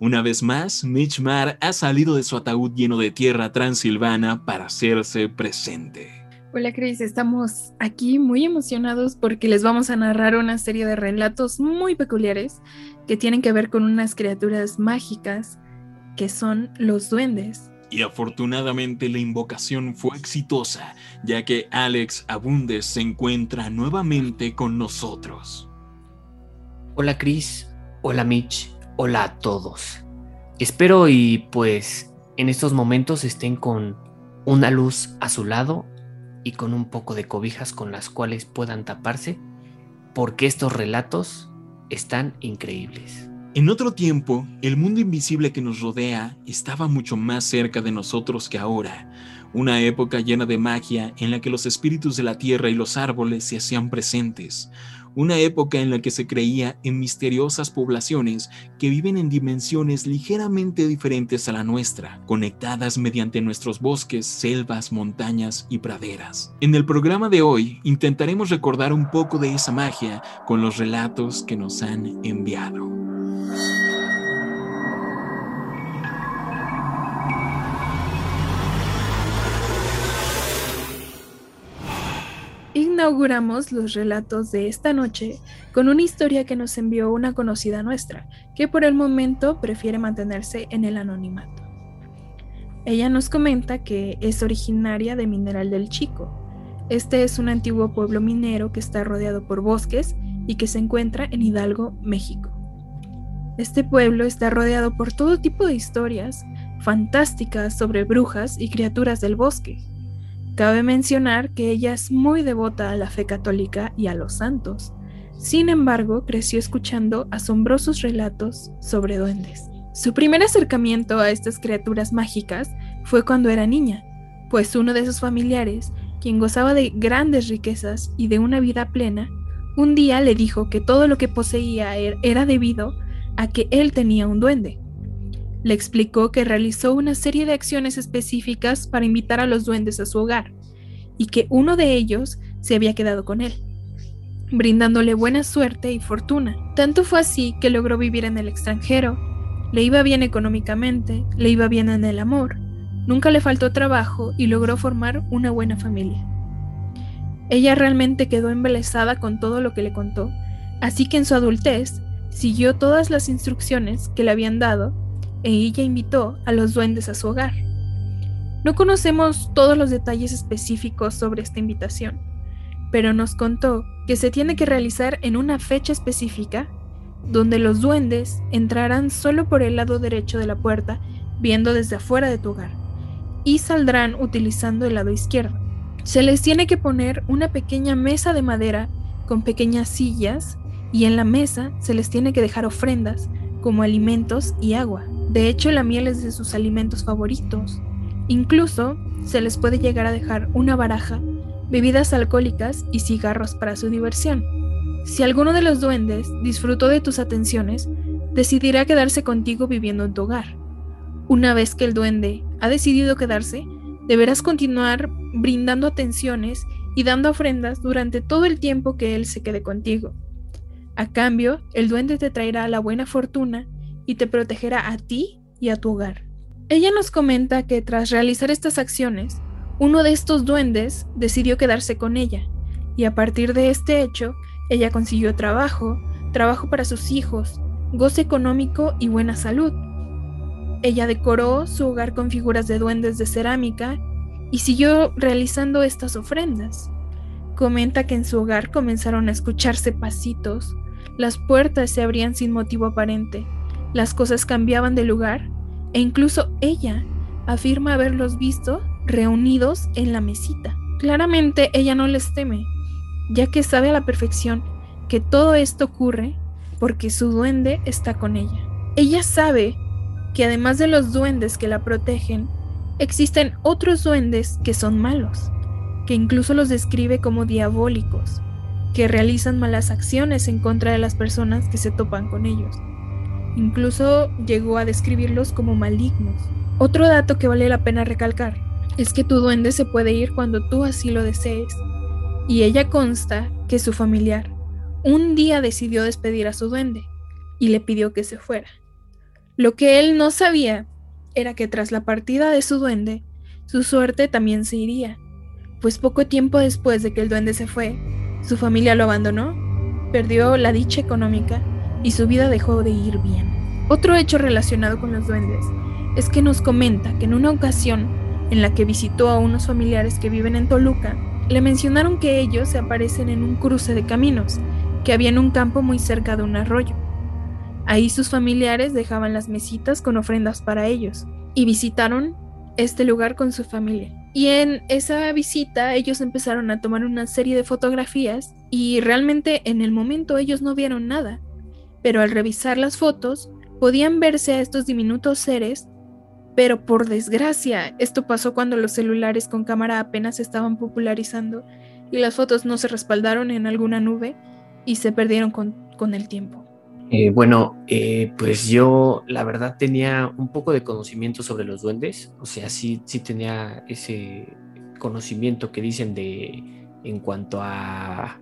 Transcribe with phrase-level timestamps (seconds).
[0.00, 4.66] Una vez más, Mitch Mar ha salido de su ataúd lleno de tierra transilvana para
[4.66, 6.12] hacerse presente.
[6.54, 11.58] Hola Chris, estamos aquí muy emocionados porque les vamos a narrar una serie de relatos
[11.58, 12.62] muy peculiares
[13.08, 15.58] que tienen que ver con unas criaturas mágicas
[16.16, 17.68] que son los duendes.
[17.90, 20.94] Y afortunadamente la invocación fue exitosa,
[21.24, 25.68] ya que Alex Abundes se encuentra nuevamente con nosotros.
[26.94, 27.66] Hola Chris,
[28.02, 28.70] hola Mitch,
[29.00, 30.04] hola a todos.
[30.58, 33.96] Espero y pues en estos momentos estén con
[34.44, 35.86] una luz a su lado
[36.42, 39.38] y con un poco de cobijas con las cuales puedan taparse,
[40.16, 41.48] porque estos relatos
[41.90, 43.30] están increíbles.
[43.54, 48.48] En otro tiempo, el mundo invisible que nos rodea estaba mucho más cerca de nosotros
[48.48, 49.12] que ahora,
[49.52, 52.96] una época llena de magia en la que los espíritus de la tierra y los
[52.96, 54.70] árboles se hacían presentes,
[55.18, 60.86] una época en la que se creía en misteriosas poblaciones que viven en dimensiones ligeramente
[60.86, 66.54] diferentes a la nuestra, conectadas mediante nuestros bosques, selvas, montañas y praderas.
[66.60, 71.42] En el programa de hoy intentaremos recordar un poco de esa magia con los relatos
[71.42, 72.88] que nos han enviado.
[82.78, 85.40] Inauguramos los relatos de esta noche
[85.72, 90.68] con una historia que nos envió una conocida nuestra, que por el momento prefiere mantenerse
[90.70, 91.60] en el anonimato.
[92.84, 96.30] Ella nos comenta que es originaria de Mineral del Chico.
[96.88, 100.14] Este es un antiguo pueblo minero que está rodeado por bosques
[100.46, 102.50] y que se encuentra en Hidalgo, México.
[103.58, 106.44] Este pueblo está rodeado por todo tipo de historias
[106.78, 109.78] fantásticas sobre brujas y criaturas del bosque.
[110.58, 114.92] Cabe mencionar que ella es muy devota a la fe católica y a los santos.
[115.38, 119.70] Sin embargo, creció escuchando asombrosos relatos sobre duendes.
[119.94, 122.72] Su primer acercamiento a estas criaturas mágicas
[123.04, 124.02] fue cuando era niña,
[124.50, 129.30] pues uno de sus familiares, quien gozaba de grandes riquezas y de una vida plena,
[129.76, 132.98] un día le dijo que todo lo que poseía er-, era debido
[133.36, 134.80] a que él tenía un duende.
[135.68, 140.06] Le explicó que realizó una serie de acciones específicas para invitar a los duendes a
[140.06, 140.50] su hogar,
[141.18, 143.52] y que uno de ellos se había quedado con él,
[144.50, 146.56] brindándole buena suerte y fortuna.
[146.74, 149.18] Tanto fue así que logró vivir en el extranjero,
[149.70, 152.56] le iba bien económicamente, le iba bien en el amor,
[153.06, 156.24] nunca le faltó trabajo y logró formar una buena familia.
[157.50, 160.32] Ella realmente quedó embelesada con todo lo que le contó,
[160.80, 165.07] así que en su adultez siguió todas las instrucciones que le habían dado
[165.42, 167.52] e ella invitó a los duendes a su hogar.
[168.64, 172.18] No conocemos todos los detalles específicos sobre esta invitación,
[172.90, 176.68] pero nos contó que se tiene que realizar en una fecha específica
[177.26, 181.00] donde los duendes entrarán solo por el lado derecho de la puerta
[181.40, 182.70] viendo desde afuera de tu hogar
[183.44, 185.56] y saldrán utilizando el lado izquierdo.
[186.04, 188.88] Se les tiene que poner una pequeña mesa de madera
[189.26, 190.58] con pequeñas sillas
[190.90, 193.28] y en la mesa se les tiene que dejar ofrendas
[193.60, 195.04] como alimentos y agua.
[195.30, 197.80] De hecho, la miel es de sus alimentos favoritos.
[198.28, 201.20] Incluso se les puede llegar a dejar una baraja,
[201.70, 204.44] bebidas alcohólicas y cigarros para su diversión.
[205.04, 207.88] Si alguno de los duendes disfrutó de tus atenciones,
[208.32, 210.56] decidirá quedarse contigo viviendo en tu hogar.
[211.28, 213.64] Una vez que el duende ha decidido quedarse,
[214.06, 219.62] deberás continuar brindando atenciones y dando ofrendas durante todo el tiempo que él se quede
[219.62, 220.14] contigo.
[220.98, 223.68] A cambio, el duende te traerá la buena fortuna
[224.04, 226.24] y te protegerá a ti y a tu hogar.
[226.68, 229.40] Ella nos comenta que tras realizar estas acciones,
[229.78, 232.48] uno de estos duendes decidió quedarse con ella,
[232.96, 234.34] y a partir de este hecho,
[234.70, 236.00] ella consiguió trabajo,
[236.32, 237.60] trabajo para sus hijos,
[237.92, 239.72] goce económico y buena salud.
[240.82, 244.00] Ella decoró su hogar con figuras de duendes de cerámica
[244.50, 246.90] y siguió realizando estas ofrendas.
[247.54, 250.74] Comenta que en su hogar comenzaron a escucharse pasitos,
[251.18, 253.44] las puertas se abrían sin motivo aparente,
[253.92, 255.50] las cosas cambiaban de lugar
[255.92, 257.04] e incluso ella
[257.46, 260.76] afirma haberlos visto reunidos en la mesita.
[260.98, 262.64] Claramente ella no les teme,
[263.30, 264.62] ya que sabe a la perfección
[265.08, 266.34] que todo esto ocurre
[266.78, 268.60] porque su duende está con ella.
[268.96, 269.76] Ella sabe
[270.34, 272.48] que además de los duendes que la protegen,
[272.98, 275.50] existen otros duendes que son malos,
[276.06, 278.40] que incluso los describe como diabólicos,
[278.94, 282.76] que realizan malas acciones en contra de las personas que se topan con ellos.
[283.56, 286.34] Incluso llegó a describirlos como malignos.
[286.78, 288.56] Otro dato que vale la pena recalcar
[288.96, 291.72] es que tu duende se puede ir cuando tú así lo desees,
[292.48, 294.58] y ella consta que su familiar
[295.04, 297.04] un día decidió despedir a su duende
[297.58, 298.68] y le pidió que se fuera.
[299.56, 300.86] Lo que él no sabía
[301.34, 303.22] era que tras la partida de su duende,
[303.66, 305.18] su suerte también se iría,
[305.80, 307.98] pues poco tiempo después de que el duende se fue,
[308.48, 309.54] su familia lo abandonó,
[310.10, 311.60] perdió la dicha económica
[312.02, 313.46] y su vida dejó de ir bien.
[313.90, 315.64] Otro hecho relacionado con los duendes
[316.16, 318.08] es que nos comenta que en una ocasión
[318.50, 321.14] en la que visitó a unos familiares que viven en Toluca,
[321.50, 324.58] le mencionaron que ellos se aparecen en un cruce de caminos,
[325.04, 326.96] que había en un campo muy cerca de un arroyo.
[327.84, 332.34] Ahí sus familiares dejaban las mesitas con ofrendas para ellos y visitaron
[332.78, 334.17] este lugar con su familia.
[334.32, 339.80] Y en esa visita ellos empezaron a tomar una serie de fotografías y realmente en
[339.80, 341.40] el momento ellos no vieron nada,
[342.02, 345.88] pero al revisar las fotos podían verse a estos diminutos seres,
[346.54, 351.64] pero por desgracia esto pasó cuando los celulares con cámara apenas estaban popularizando
[352.10, 354.36] y las fotos no se respaldaron en alguna nube
[354.84, 356.67] y se perdieron con, con el tiempo.
[357.10, 362.34] Eh, bueno, eh, pues yo la verdad tenía un poco de conocimiento sobre los duendes,
[362.38, 364.54] o sea, sí, sí tenía ese
[364.98, 366.62] conocimiento que dicen de
[367.04, 368.40] en cuanto a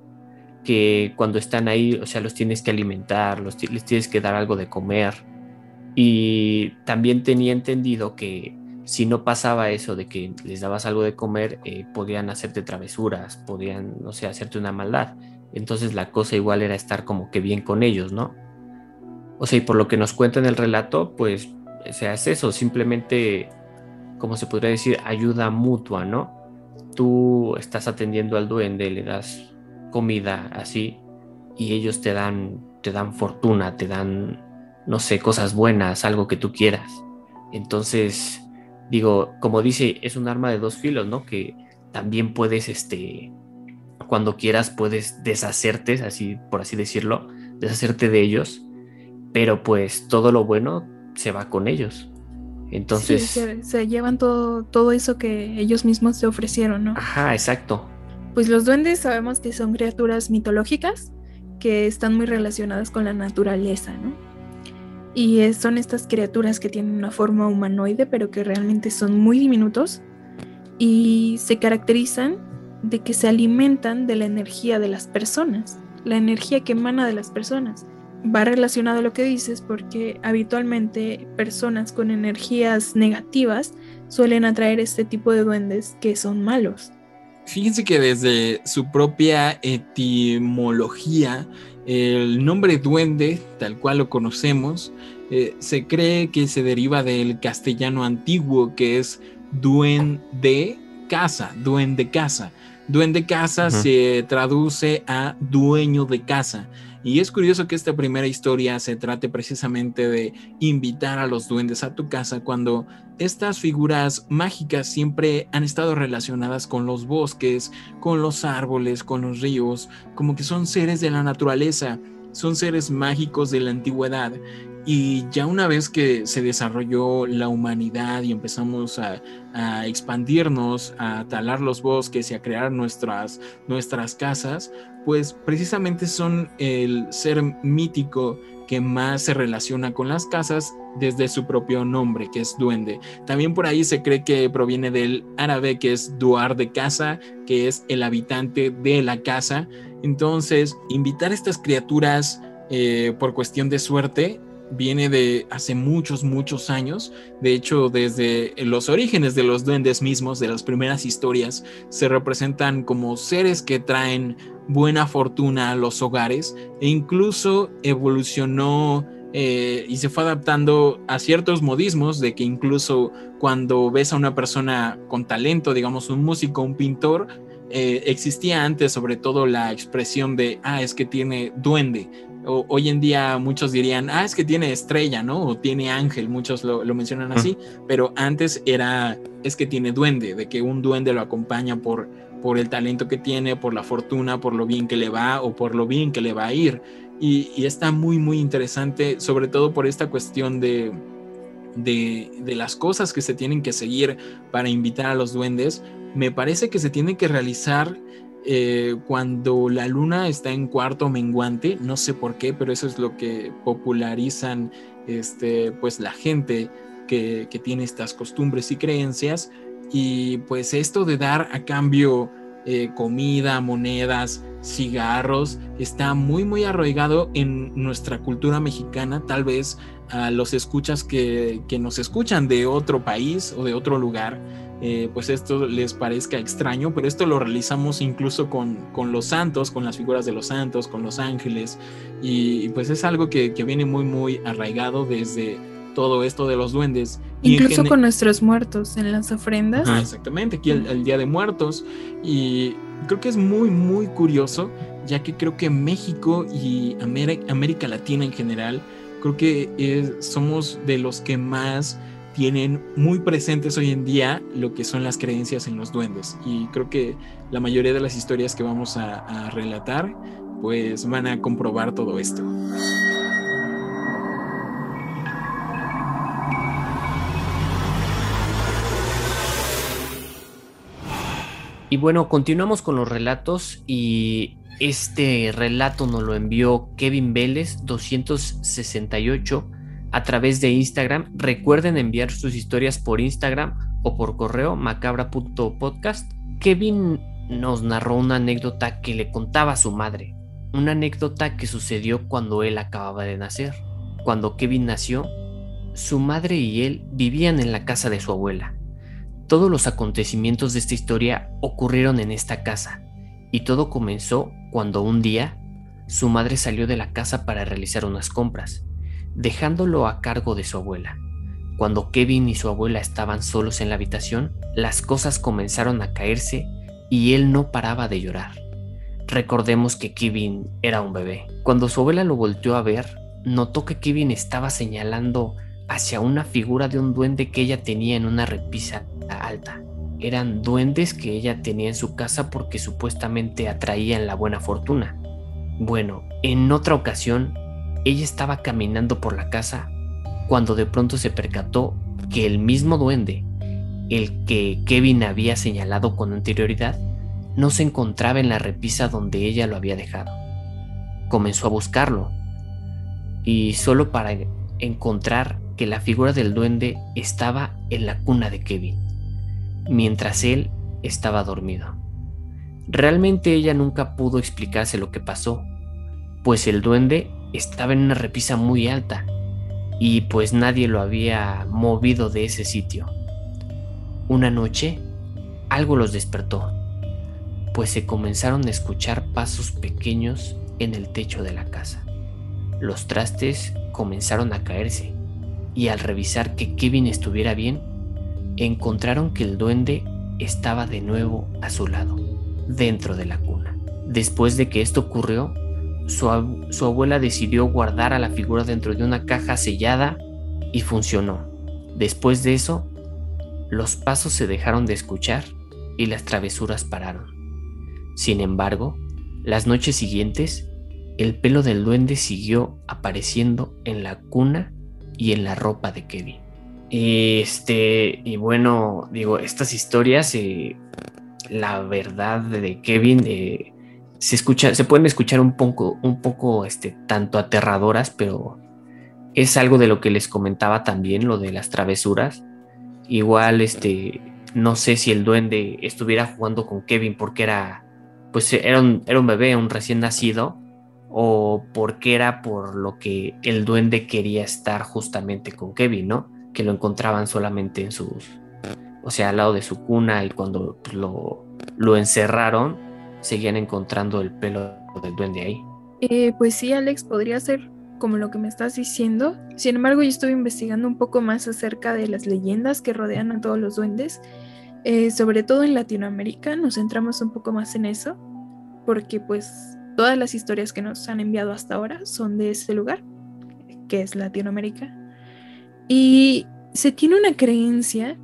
[0.65, 4.35] que cuando están ahí, o sea, los tienes que alimentar, los, les tienes que dar
[4.35, 5.15] algo de comer.
[5.95, 11.15] Y también tenía entendido que si no pasaba eso de que les dabas algo de
[11.15, 15.15] comer, eh, podían hacerte travesuras, podían, no sé, hacerte una maldad.
[15.55, 18.35] Entonces la cosa igual era estar como que bien con ellos, ¿no?
[19.39, 21.49] O sea, y por lo que nos cuenta en el relato, pues,
[21.93, 23.51] sea, es eso, simplemente,
[24.19, 26.35] como se podría decir, ayuda mutua, ¿no?
[26.95, 29.55] Tú estás atendiendo al duende, le das
[29.91, 30.99] comida así,
[31.57, 34.43] y ellos te dan, te dan fortuna, te dan,
[34.87, 36.91] no sé, cosas buenas, algo que tú quieras.
[37.53, 38.43] Entonces,
[38.91, 41.25] digo, como dice, es un arma de dos filos, ¿no?
[41.25, 41.55] Que
[41.93, 43.33] también puedes, este,
[44.07, 47.29] cuando quieras, puedes deshacerte, así, por así decirlo,
[47.59, 48.66] deshacerte de ellos
[49.37, 52.09] pero pues todo lo bueno se va con ellos.
[52.71, 53.39] Entonces...
[53.61, 56.95] se, llevan todo, todo eso que ellos mismos te ofrecieron, ¿no?
[56.97, 57.87] Ajá, exacto.
[58.33, 61.13] Pues los duendes sabemos que son criaturas mitológicas
[61.61, 64.15] que están muy relacionadas con la naturaleza, ¿no?
[65.15, 70.01] Y son estas criaturas que tienen una forma humanoide, pero que realmente son muy diminutos
[70.79, 72.39] y se caracterizan
[72.83, 77.13] de que se alimentan de la energía de las personas, la energía que emana de
[77.13, 77.85] las personas
[78.35, 83.75] va relacionado a lo que dices porque habitualmente personas con energías negativas
[84.09, 86.93] suelen atraer este tipo de duendes que son malos.
[87.47, 91.47] Fíjense que desde su propia etimología,
[91.87, 94.93] el nombre duende, tal cual lo conocemos,
[95.31, 99.21] eh, se cree que se deriva del castellano antiguo, que es
[99.53, 100.79] duende
[101.09, 102.53] casa, duende casa.
[102.89, 106.69] Duende casa se traduce a dueño de casa.
[107.07, 111.85] Y es curioso que esta primera historia se trate precisamente de invitar a los duendes
[111.85, 112.85] a tu casa cuando
[113.21, 117.71] estas figuras mágicas siempre han estado relacionadas con los bosques,
[118.01, 122.01] con los árboles, con los ríos, como que son seres de la naturaleza,
[122.33, 124.33] son seres mágicos de la antigüedad
[124.87, 129.21] y ya una vez que se desarrolló la humanidad y empezamos a,
[129.85, 134.71] expandirnos, a talar los bosques y a crear nuestras, nuestras casas,
[135.05, 138.39] pues precisamente son el ser mítico
[138.69, 143.01] que más se relaciona con las casas desde su propio nombre, que es duende.
[143.27, 147.67] También por ahí se cree que proviene del árabe, que es duar de casa, que
[147.67, 149.69] es el habitante de la casa.
[150.03, 154.41] Entonces, invitar a estas criaturas eh, por cuestión de suerte
[154.73, 157.13] viene de hace muchos, muchos años.
[157.41, 162.83] De hecho, desde los orígenes de los duendes mismos, de las primeras historias, se representan
[162.83, 164.37] como seres que traen
[164.69, 171.63] buena fortuna a los hogares e incluso evolucionó eh, y se fue adaptando a ciertos
[171.63, 176.75] modismos de que incluso cuando ves a una persona con talento, digamos un músico, un
[176.75, 177.27] pintor,
[177.69, 182.09] eh, existía antes sobre todo la expresión de, ah, es que tiene duende,
[182.47, 185.45] hoy en día muchos dirían, ah, es que tiene estrella, ¿no?
[185.45, 190.49] O tiene ángel, muchos lo, mencionan así, pero antes era, es que tiene duende, de
[190.49, 192.09] que un duende lo acompaña por,
[192.43, 195.55] por el talento que tiene, por la fortuna, por lo bien que le va o
[195.55, 196.81] por lo bien que le va a ir.
[197.19, 200.93] Y, está muy, muy interesante, sobre todo por esta cuestión de,
[201.75, 204.19] de, de las cosas que se tienen que seguir
[204.53, 205.83] para invitar a los duendes,
[206.15, 207.97] me parece que se tiene que realizar
[208.49, 212.97] eh, cuando la luna está en cuarto menguante, no sé por qué, pero eso es
[212.97, 214.71] lo que popularizan
[215.09, 216.71] este, pues la gente
[217.09, 219.51] que, tiene estas costumbres y creencias.
[219.93, 222.31] Y pues esto de dar a cambio
[222.67, 229.77] eh, comida, monedas, cigarros, está muy muy arraigado en nuestra cultura mexicana, tal vez
[230.11, 234.41] a los escuchas que, que nos escuchan de otro país o de otro lugar
[234.83, 238.77] eh, pues esto les parezca extraño, pero esto lo realizamos incluso con,
[239.11, 241.79] los santos, con las figuras de los santos, con los ángeles,
[242.21, 245.59] y, pues es algo que, viene muy, muy arraigado desde
[245.95, 247.21] todo esto de los duendes.
[247.41, 249.89] Incluso con nuestros muertos en las ofrendas.
[249.89, 251.83] exactamente, aquí el, Día de Muertos,
[252.23, 252.75] y
[253.07, 254.71] creo que es muy, muy curioso,
[255.07, 258.83] ya que creo que México y América, Latina en general,
[259.23, 261.99] creo que somos de los que más
[262.37, 266.37] tienen muy presentes hoy en día lo que son las creencias en los duendes.
[266.45, 267.17] Y creo que
[267.51, 270.15] la mayoría de las historias que vamos a, relatar,
[270.61, 272.43] pues van a comprobar todo esto.
[281.89, 289.71] Y bueno, continuamos con los relatos y este relato nos lo envió Kevin Vélez 268
[290.17, 291.31] a través de Instagram.
[291.35, 296.33] Recuerden enviar sus historias por Instagram o por correo macabra.podcast.
[296.59, 297.21] Kevin
[297.51, 300.35] nos narró una anécdota que le contaba a su madre,
[300.73, 303.75] una anécdota que sucedió cuando él acababa de nacer.
[304.25, 305.27] Cuando Kevin nació,
[305.93, 308.75] su madre y él vivían en la casa de su abuela.
[309.49, 313.03] Todos los acontecimientos de esta historia ocurrieron en esta casa
[313.53, 315.59] y todo comenzó cuando un día
[316.09, 318.87] su madre salió de la casa para realizar unas compras
[319.37, 321.19] dejándolo a cargo de su abuela.
[321.77, 326.67] Cuando Kevin y su abuela estaban solos en la habitación, las cosas comenzaron a caerse
[327.11, 328.53] y él no paraba de llorar.
[329.27, 331.47] Recordemos que Kevin era un bebé.
[331.63, 335.55] Cuando su abuela lo volteó a ver, notó que Kevin estaba señalando
[335.89, 339.83] hacia una figura de un duende que ella tenía en una repisa alta.
[340.19, 345.21] Eran duendes que ella tenía en su casa porque supuestamente atraían la buena fortuna.
[345.79, 347.53] Bueno, en otra ocasión,
[348.07, 349.91] ella estaba caminando por la casa
[350.47, 351.95] cuando de pronto se percató
[352.31, 353.45] que el mismo duende,
[354.11, 356.97] el que Kevin había señalado con anterioridad,
[357.57, 360.31] no se encontraba en la repisa donde ella lo había dejado.
[361.29, 362.31] Comenzó a buscarlo
[363.43, 364.37] y solo para
[364.79, 369.01] encontrar que la figura del duende estaba en la cuna de Kevin,
[369.91, 370.71] mientras él
[371.03, 371.97] estaba dormido.
[372.87, 375.65] Realmente ella nunca pudo explicarse lo que pasó,
[376.45, 379.27] pues el duende estaba en una repisa muy alta
[379.99, 383.07] y pues nadie lo había movido de ese sitio.
[384.29, 384.99] Una noche
[385.69, 386.73] algo los despertó,
[387.75, 392.05] pues se comenzaron a escuchar pasos pequeños en el techo de la casa.
[392.81, 395.13] Los trastes comenzaron a caerse
[395.75, 397.81] y al revisar que Kevin estuviera bien,
[398.57, 400.05] encontraron que el duende
[400.39, 402.17] estaba de nuevo a su lado,
[402.69, 403.77] dentro de la cuna.
[404.07, 405.53] Después de que esto ocurrió,
[406.07, 410.19] su, abuela decidió guardar a la figura dentro de una caja sellada
[410.73, 411.51] y funcionó.
[411.97, 412.89] Después de eso,
[413.71, 415.45] los pasos se dejaron de escuchar
[415.97, 417.27] y las travesuras pararon.
[418.15, 418.97] Sin embargo,
[419.45, 420.69] las noches siguientes,
[421.19, 424.73] el pelo del duende siguió apareciendo en la cuna
[425.19, 426.37] y en la ropa de Kevin.
[426.91, 430.77] Este, y bueno, digo, estas historias, eh,
[431.51, 433.73] la verdad de Kevin, eh,
[434.19, 438.59] se escucha, se pueden escuchar un poco, un poco, este, tanto aterradoras, pero
[439.35, 442.43] es algo de lo que les comentaba también, lo de las travesuras.
[443.09, 444.21] Igual, este,
[444.55, 447.85] no sé si el duende estuviera jugando con Kevin porque era,
[448.33, 450.59] pues era un, era un bebé, un recién nacido,
[451.11, 456.31] o porque era por lo que el duende quería estar justamente con Kevin, ¿no?
[456.53, 458.39] Que lo encontraban solamente en sus,
[459.05, 461.45] o sea, al lado de su cuna y cuando lo,
[461.77, 462.86] lo encerraron,
[463.21, 465.63] seguían encontrando el pelo del duende ahí.
[466.01, 469.37] Eh, pues sí, Alex, podría ser como lo que me estás diciendo.
[469.57, 473.41] Sin embargo, yo estuve investigando un poco más acerca de las leyendas que rodean a
[473.41, 474.21] todos los duendes.
[474.85, 478.17] Eh, sobre todo en Latinoamérica, nos centramos un poco más en eso,
[478.85, 483.03] porque pues todas las historias que nos han enviado hasta ahora son de ese lugar,
[483.89, 484.95] que es Latinoamérica.
[485.89, 488.19] Y se tiene una creencia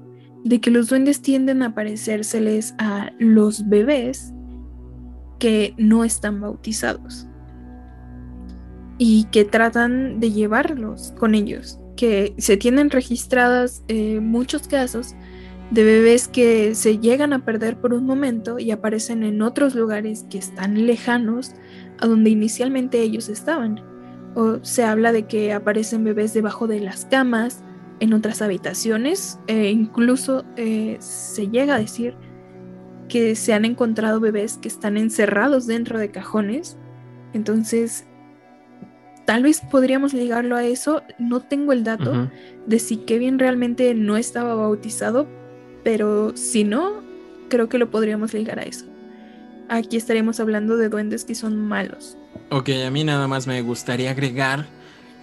[0.45, 4.35] de que los duendes tienden a parecérseles a los bebés
[5.43, 7.27] que no están bautizados
[8.97, 11.81] y que tratan de llevarlos con ellos.
[11.97, 15.15] que se tienen registradas eh, muchos casos
[15.71, 20.25] de bebés que se llegan a perder por un momento y aparecen en otros lugares
[20.31, 21.53] que están lejanos
[21.99, 23.81] a donde inicialmente ellos estaban.
[24.35, 27.63] O se habla de que aparecen bebés debajo de las camas,
[28.01, 32.17] en otras habitaciones, e incluso eh, se llega a decir
[33.13, 36.79] que se han encontrado bebés que están encerrados dentro de cajones.
[37.35, 38.07] Entonces,
[39.27, 41.03] tal vez podríamos ligarlo a eso.
[41.19, 42.31] No tengo el dato
[42.67, 45.29] de si Kevin realmente no estaba bautizado,
[45.85, 47.03] pero si no,
[47.51, 48.87] creo que lo podríamos ligar a eso.
[49.69, 52.17] Aquí estaremos hablando de duendes que son malos.
[52.49, 54.65] Ok, a mí nada más me gustaría agregar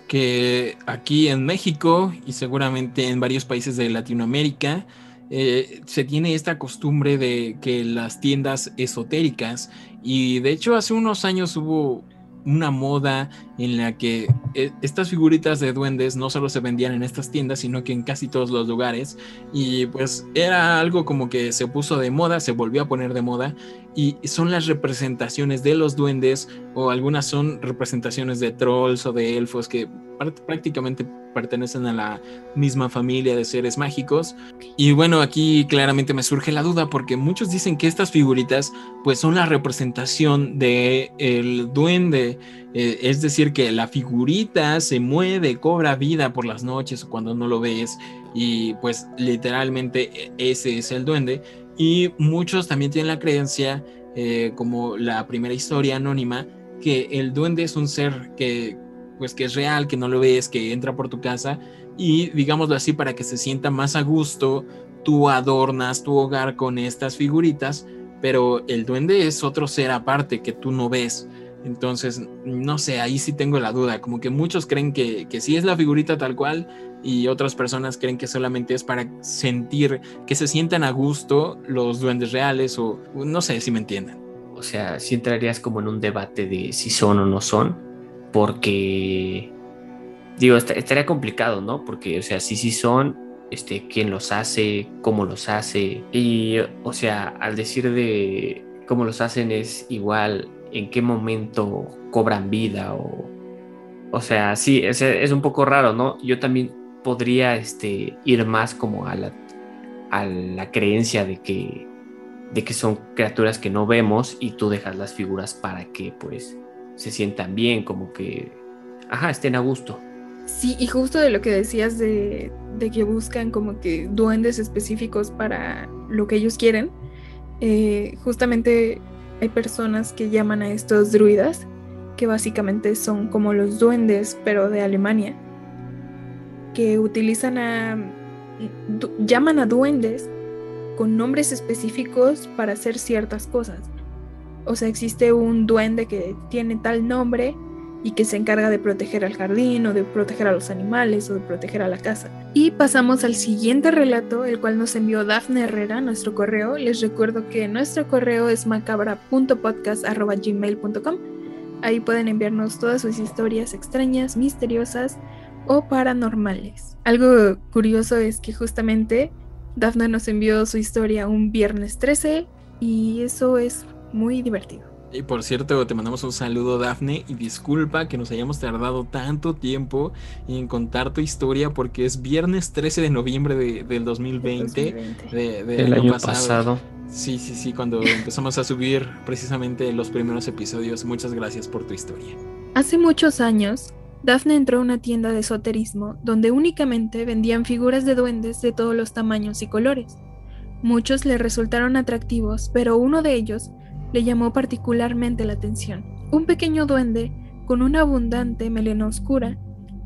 [0.08, 4.86] que aquí en México y seguramente en varios países de Latinoamérica
[5.30, 9.70] eh, se tiene esta costumbre de que las tiendas esotéricas
[10.04, 12.04] y de hecho hace unos años hubo
[12.46, 17.04] una moda en la que eh, estas figuritas de duendes no solo se vendían en
[17.04, 19.18] estas tiendas, sino que en casi todos los lugares.
[19.54, 23.22] Y pues era algo como que se puso de moda, se volvió a poner de
[23.22, 23.54] moda.
[23.96, 29.38] Y son las representaciones de los duendes, o algunas son representaciones de trolls o de
[29.38, 29.90] elfos que
[30.46, 32.22] prácticamente pertenecen a la
[32.56, 34.36] misma familia de seres mágicos.
[34.78, 38.72] Y bueno, aquí claramente me surge la duda porque muchos dicen que estas figuritas
[39.04, 42.38] pues son la representación de el duende,
[42.74, 47.34] eh, es decir, que la figurita se mueve, cobra vida por las noches o cuando
[47.34, 47.98] no lo ves
[48.34, 51.42] y pues literalmente e, ese es el duende.
[51.78, 53.84] Y muchos también tienen la creencia,
[54.16, 56.46] eh, como la primera historia anónima,
[56.82, 58.78] que el duende es un ser que,
[59.18, 61.60] pues que es real, que no lo ves, que entra por tu casa
[62.00, 64.66] y digámoslo así para que se sienta más a gusto,
[65.04, 67.86] tú adornas tu hogar con estas figuritas,
[68.22, 71.28] pero el duende es otro ser aparte que tú no ves.
[71.66, 75.58] Entonces, no sé, ahí sí tengo la duda, como que muchos creen que, que sí
[75.58, 76.68] es la figurita tal cual
[77.04, 82.00] y otras personas creen que solamente es para sentir que se sientan a gusto los
[82.00, 84.18] duendes reales o no sé si me entienden.
[84.56, 87.90] O sea, si entrarías como en un debate de si son o no son
[88.32, 89.52] porque,
[90.38, 91.84] digo, estaría complicado, ¿no?
[91.86, 93.18] Porque, o sea, sí, sí son,
[93.52, 99.22] este, quién los hace, cómo los hace, y, o sea, al decir de cómo los
[99.22, 103.30] hacen es igual en qué momento cobran vida o,
[104.12, 106.18] o sea, sí, es, es un poco raro, ¿no?
[106.24, 106.72] Yo también
[107.04, 109.34] podría, este, ir más como a la,
[110.12, 111.90] a la creencia de que
[112.54, 116.58] de que son criaturas que no vemos y tú dejas las figuras para que pues
[116.96, 118.52] se sientan bien, como que,
[119.10, 120.00] ajá, estén a gusto.
[120.46, 122.52] Sí, y justo de lo que decías de,
[122.92, 126.90] que buscan como que duendes específicos para lo que ellos quieren,
[127.62, 129.00] eh, justamente
[129.42, 131.66] hay personas que llaman a estos druidas,
[132.18, 135.36] que básicamente son como los duendes, pero de Alemania,
[136.74, 137.98] que utilizan a,
[139.20, 140.30] llaman a duendes
[140.98, 143.80] con nombres específicos para hacer ciertas cosas.
[144.66, 147.56] O sea, existe un duende que tiene tal nombre
[148.04, 151.34] y que se encarga de proteger al jardín o de proteger a los animales o
[151.34, 152.30] de proteger a la casa.
[152.54, 156.78] Y pasamos al siguiente relato, el cual nos envió Dafne Herrera, nuestro correo.
[156.78, 161.18] Les recuerdo que nuestro correo es macabra.podcast.gmail.com.
[161.82, 165.18] Ahí pueden enviarnos todas sus historias extrañas, misteriosas
[165.66, 166.98] o paranormales.
[167.04, 169.32] Algo curioso es que justamente
[169.76, 172.48] Dafne nos envió su historia un viernes 13
[172.80, 174.89] y eso es muy divertido.
[175.12, 179.56] Y por cierto, te mandamos un saludo, Dafne, y disculpa que nos hayamos tardado tanto
[179.56, 180.12] tiempo
[180.48, 186.80] en contar tu historia, porque es viernes 13 de noviembre del 2020, del año, pasado.
[187.10, 191.06] Sí, sí, sí, cuando empezamos a subir precisamente los primeros episodios.
[191.06, 192.36] Muchas gracias por tu historia.
[192.76, 198.14] Hace muchos años, Dafne entró a una tienda de esoterismo donde únicamente vendían figuras de
[198.14, 200.18] duendes de todos los tamaños y colores.
[200.84, 203.72] Muchos le resultaron atractivos, pero uno de ellos
[204.14, 206.06] le llamó particularmente la atención.
[206.32, 207.32] Un pequeño duende
[207.66, 209.58] con una abundante melena oscura,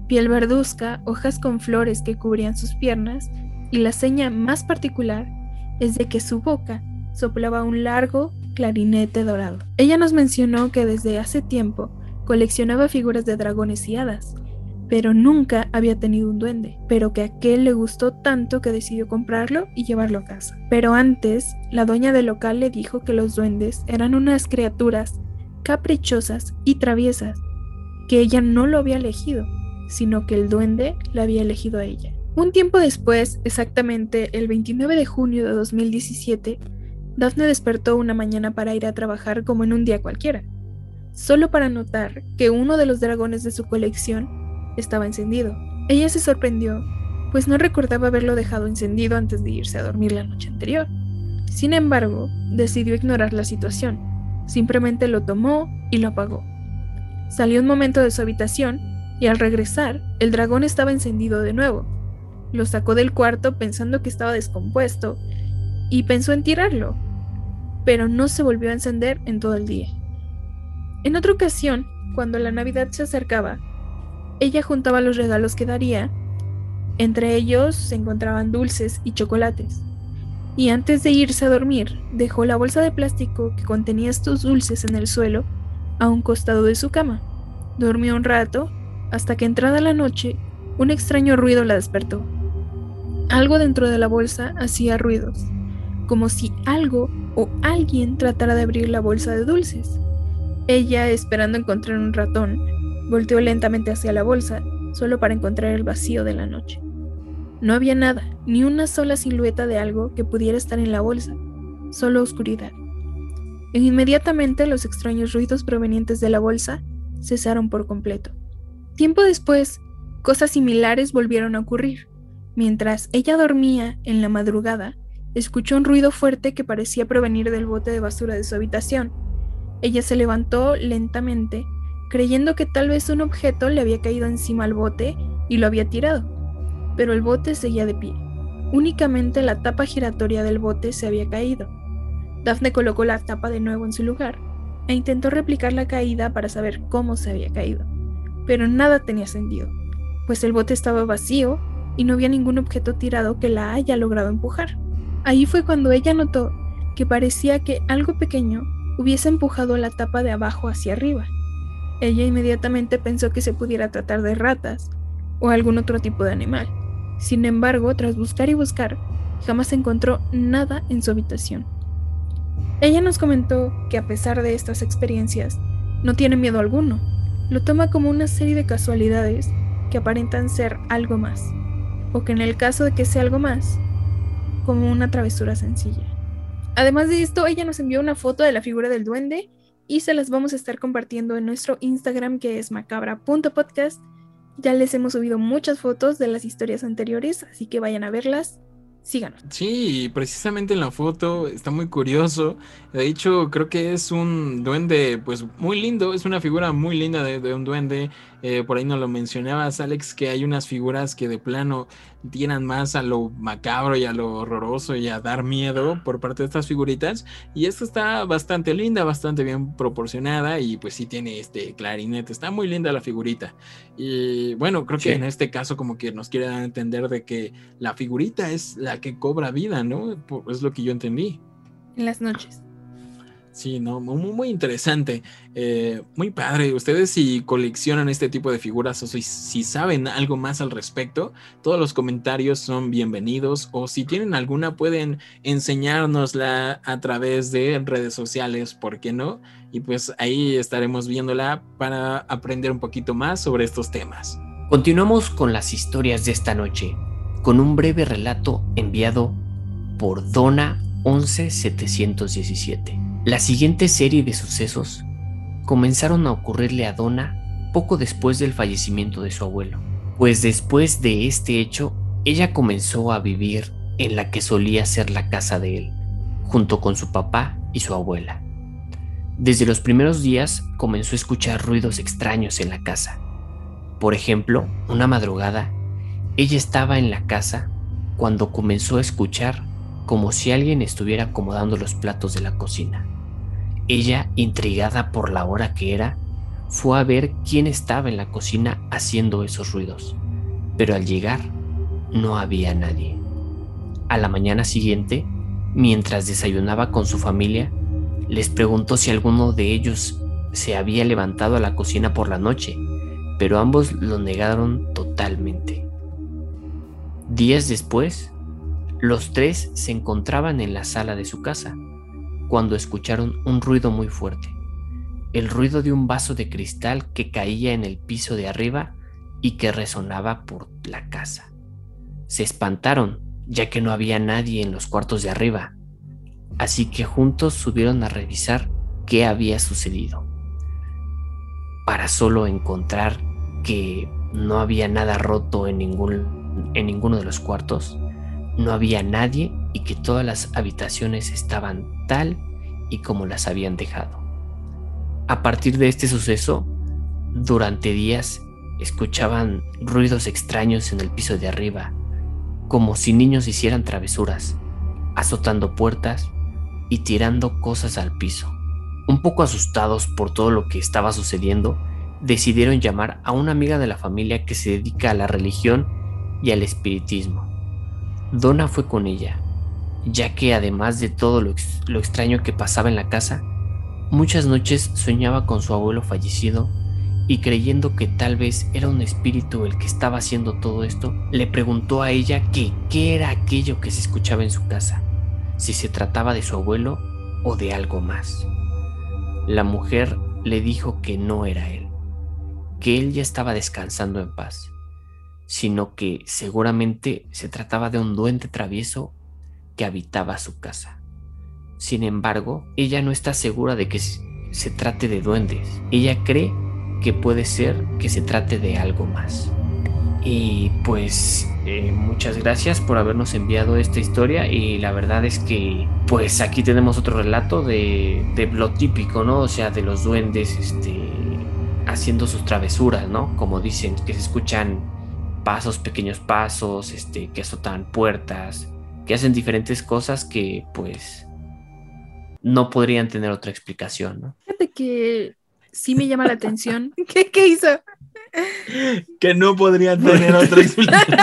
[0.08, 3.30] piel verduzca, hojas con flores que cubrían sus piernas,
[3.72, 5.28] y la seña más particular
[5.80, 9.60] es de que su boca soplaba un largo clarinete dorado.
[9.78, 11.90] Ella nos mencionó que desde hace tiempo
[12.26, 14.36] coleccionaba figuras de dragones y hadas,
[14.94, 19.08] pero nunca había tenido un duende, pero que a aquel le gustó tanto que decidió
[19.08, 20.56] comprarlo y llevarlo a casa.
[20.70, 25.20] Pero antes, la dueña del local le dijo que los duendes eran unas criaturas
[25.64, 27.40] caprichosas y traviesas,
[28.08, 29.48] que ella no lo había elegido,
[29.88, 32.14] sino que el duende la había elegido a ella.
[32.36, 36.60] Un tiempo después, exactamente el 29 de junio de 2017,
[37.18, 40.44] Daphne despertó una mañana para ir a trabajar como en un día cualquiera,
[41.14, 44.43] solo para notar que uno de los dragones de su colección
[44.78, 45.56] estaba encendido.
[45.90, 46.84] Ella se sorprendió,
[47.32, 50.88] pues no recordaba haberlo dejado encendido antes de irse a dormir la noche anterior.
[51.46, 54.00] Sin embargo, decidió ignorar la situación.
[54.48, 56.44] Simplemente lo tomó y lo apagó.
[57.30, 58.80] Salió un momento de su habitación
[59.20, 61.86] y al regresar, el dragón estaba encendido de nuevo.
[62.52, 65.18] Lo sacó del cuarto pensando que estaba descompuesto
[65.90, 66.96] y pensó en tirarlo,
[67.86, 69.88] pero no se volvió a encender en todo el día.
[71.04, 73.60] En otra ocasión, cuando la Navidad se acercaba,
[74.44, 76.10] ella juntaba los regalos que daría.
[76.98, 79.82] Entre ellos se encontraban dulces y chocolates.
[80.56, 84.84] Y antes de irse a dormir, dejó la bolsa de plástico que contenía estos dulces
[84.84, 85.44] en el suelo
[86.00, 87.22] a un costado de su cama.
[87.80, 88.70] Dormió un rato
[89.12, 90.36] hasta que entrada la noche,
[90.78, 92.22] un extraño ruido la despertó.
[93.30, 95.40] Algo dentro de la bolsa hacía ruidos,
[96.08, 100.00] como si algo o alguien tratara de abrir la bolsa de dulces.
[100.68, 102.60] Ella, esperando encontrar un ratón,
[103.10, 104.62] volteó lentamente hacia la bolsa,
[104.94, 106.80] solo para encontrar el vacío de la noche.
[107.62, 111.34] No había nada, ni una sola silueta de algo que pudiera estar en la bolsa,
[111.92, 112.72] solo oscuridad.
[113.74, 116.84] E inmediatamente los extraños ruidos provenientes de la bolsa
[117.22, 118.32] cesaron por completo.
[118.96, 119.80] Tiempo después,
[120.22, 122.08] cosas similares volvieron a ocurrir.
[122.56, 124.96] Mientras ella dormía en la madrugada,
[125.34, 129.12] escuchó un ruido fuerte que parecía provenir del bote de basura de su habitación.
[129.82, 131.66] Ella se levantó lentamente,
[132.14, 135.18] creyendo que tal vez un objeto le había caído encima al bote
[135.50, 136.24] y lo había tirado.
[136.96, 138.14] Pero el bote seguía de pie.
[138.72, 141.68] Únicamente la tapa giratoria del bote se había caído.
[142.44, 144.38] Daphne colocó la tapa de nuevo en su lugar
[144.88, 147.84] e intentó replicar la caída para saber cómo se había caído
[148.46, 149.70] pero nada tenía sentido,
[150.28, 151.60] pues el bote estaba vacío
[151.96, 154.78] y no había ningún objeto tirado que la haya logrado empujar.
[155.24, 156.52] Ahí fue cuando ella notó
[156.96, 158.64] que parecía que algo pequeño
[158.98, 161.26] hubiese empujado la tapa de abajo hacia arriba.
[162.04, 164.92] Ella inmediatamente pensó que se pudiera tratar de ratas
[165.40, 166.68] o algún otro tipo de animal.
[167.18, 168.98] Sin embargo, tras buscar y buscar,
[169.46, 171.66] jamás encontró nada en su habitación.
[172.82, 175.58] Ella nos comentó que a pesar de estas experiencias,
[176.04, 177.00] no tiene miedo alguno,
[177.50, 179.50] lo toma como una serie de casualidades
[179.90, 181.54] que aparentan ser algo más,
[182.12, 183.80] o que en el caso de que sea algo más,
[184.66, 186.04] como una travesura sencilla.
[186.76, 189.50] Además de esto, ella nos envió una foto de la figura del duende
[189.88, 194.02] y se las vamos a estar compartiendo en nuestro Instagram que es macabra.podcast.
[194.58, 198.60] Ya les hemos subido muchas fotos de las historias anteriores, así que vayan a verlas
[199.04, 199.44] síganos.
[199.50, 202.58] Sí, precisamente en la foto está muy curioso.
[202.94, 207.24] De hecho, creo que es un duende, pues muy lindo, es una figura muy linda
[207.24, 208.10] de, un duende.
[208.46, 211.88] Eh, por ahí nos lo mencionabas, Alex, que hay unas figuras que de plano
[212.30, 216.44] tiran más a lo macabro y a lo horroroso y a dar miedo por parte
[216.44, 217.26] de estas figuritas.
[217.56, 222.34] Y esta está bastante linda, bastante bien proporcionada y pues sí tiene este clarinete.
[222.34, 223.56] Está muy linda la figurita.
[223.96, 227.24] Y bueno, creo que en este caso como que nos quiere dar a entender de
[227.24, 230.18] que la figurita es la que cobra vida, ¿no?
[230.50, 231.40] Es lo que yo entendí.
[231.96, 232.62] En las noches.
[233.54, 235.22] Sí, no, muy, muy interesante.
[235.54, 236.74] Eh, muy padre.
[236.74, 241.80] Ustedes si coleccionan este tipo de figuras o si, saben algo más al respecto, todos
[241.80, 243.70] los comentarios son bienvenidos.
[243.72, 249.40] O si tienen alguna, pueden enseñárnosla a través de redes sociales, ¿por qué no?
[249.72, 254.40] Y pues ahí estaremos viéndola para aprender un poquito más sobre estos temas.
[254.72, 256.98] Continuamos con las historias de esta noche,
[257.44, 259.32] con un breve relato enviado
[260.00, 263.03] por Dona 11717.
[263.26, 265.06] La siguiente serie de sucesos
[265.66, 269.80] comenzaron a ocurrirle a Donna poco después del fallecimiento de su abuelo,
[270.18, 271.94] pues después de este hecho,
[272.26, 275.92] ella comenzó a vivir en la que solía ser la casa de él,
[276.44, 278.42] junto con su papá y su abuela.
[279.38, 283.22] Desde los primeros días comenzó a escuchar ruidos extraños en la casa.
[284.02, 285.72] Por ejemplo, una madrugada,
[286.36, 287.70] ella estaba en la casa
[288.18, 289.64] cuando comenzó a escuchar
[290.06, 293.13] como si alguien estuviera acomodando los platos de la cocina.
[293.88, 296.18] Ella, intrigada por la hora que era,
[296.70, 300.16] fue a ver quién estaba en la cocina haciendo esos ruidos,
[300.78, 301.40] pero al llegar
[302.12, 303.18] no había nadie.
[304.10, 305.26] A la mañana siguiente,
[305.74, 307.72] mientras desayunaba con su familia,
[308.30, 310.20] les preguntó si alguno de ellos
[310.54, 312.78] se había levantado a la cocina por la noche,
[313.38, 315.86] pero ambos lo negaron totalmente.
[317.30, 318.32] Días después,
[319.00, 321.76] los tres se encontraban en la sala de su casa,
[322.48, 324.54] cuando escucharon un ruido muy fuerte,
[325.34, 328.96] el ruido de un vaso de cristal que caía en el piso de arriba
[329.42, 331.52] y que resonaba por la casa.
[332.28, 335.74] Se espantaron, ya que no había nadie en los cuartos de arriba,
[336.58, 338.70] así que juntos subieron a revisar
[339.06, 340.26] qué había sucedido,
[341.86, 343.20] para solo encontrar
[343.64, 347.98] que no había nada roto en, ningún, en ninguno de los cuartos,
[348.58, 352.38] no había nadie y que todas las habitaciones estaban tal
[352.90, 354.22] y como las habían dejado.
[355.28, 356.66] A partir de este suceso,
[357.34, 358.42] durante días
[358.80, 361.94] escuchaban ruidos extraños en el piso de arriba,
[362.68, 364.56] como si niños hicieran travesuras,
[365.16, 366.30] azotando puertas
[366.90, 368.52] y tirando cosas al piso.
[369.08, 371.78] Un poco asustados por todo lo que estaba sucediendo,
[372.22, 375.88] decidieron llamar a una amiga de la familia que se dedica a la religión
[376.42, 377.53] y al espiritismo.
[378.34, 379.38] Donna fue con ella,
[380.08, 383.44] ya que además de todo lo, extraño que pasaba en la casa,
[384.10, 386.68] muchas noches soñaba con su abuelo fallecido
[387.28, 391.46] y creyendo que tal vez era un espíritu el que estaba haciendo todo esto, le
[391.46, 395.04] preguntó a ella que qué era aquello que se escuchaba en su casa,
[395.58, 396.98] si se trataba de su abuelo
[397.44, 398.48] o de algo más.
[399.46, 401.88] La mujer le dijo que no era él,
[402.80, 404.73] que él ya estaba descansando en paz,
[405.54, 409.14] sino que seguramente se trataba de un duende travieso
[409.78, 410.98] que habitaba su casa.
[411.78, 415.80] Sin embargo, ella no está segura de que se trate de duendes.
[415.92, 416.52] Ella cree
[417.04, 419.52] que puede ser que se trate de algo más.
[420.26, 425.88] Y pues eh, muchas gracias por habernos enviado esta historia y la verdad es que
[426.08, 429.42] pues aquí tenemos otro relato de, de lo típico, ¿no?
[429.42, 431.00] O sea, de los duendes este,
[431.86, 433.38] haciendo sus travesuras, ¿no?
[433.38, 435.03] Como dicen, que se escuchan
[435.44, 438.68] pasos, pequeños pasos, este, que azotan puertas,
[439.06, 441.26] que hacen diferentes cosas que pues
[442.42, 444.36] no podrían tener otra explicación, ¿no?
[444.46, 445.36] Fíjate que
[445.72, 446.94] sí me llama la atención.
[447.08, 447.68] ¿Qué, qué hizo?
[449.20, 451.18] Que no podrían tener otra explicación.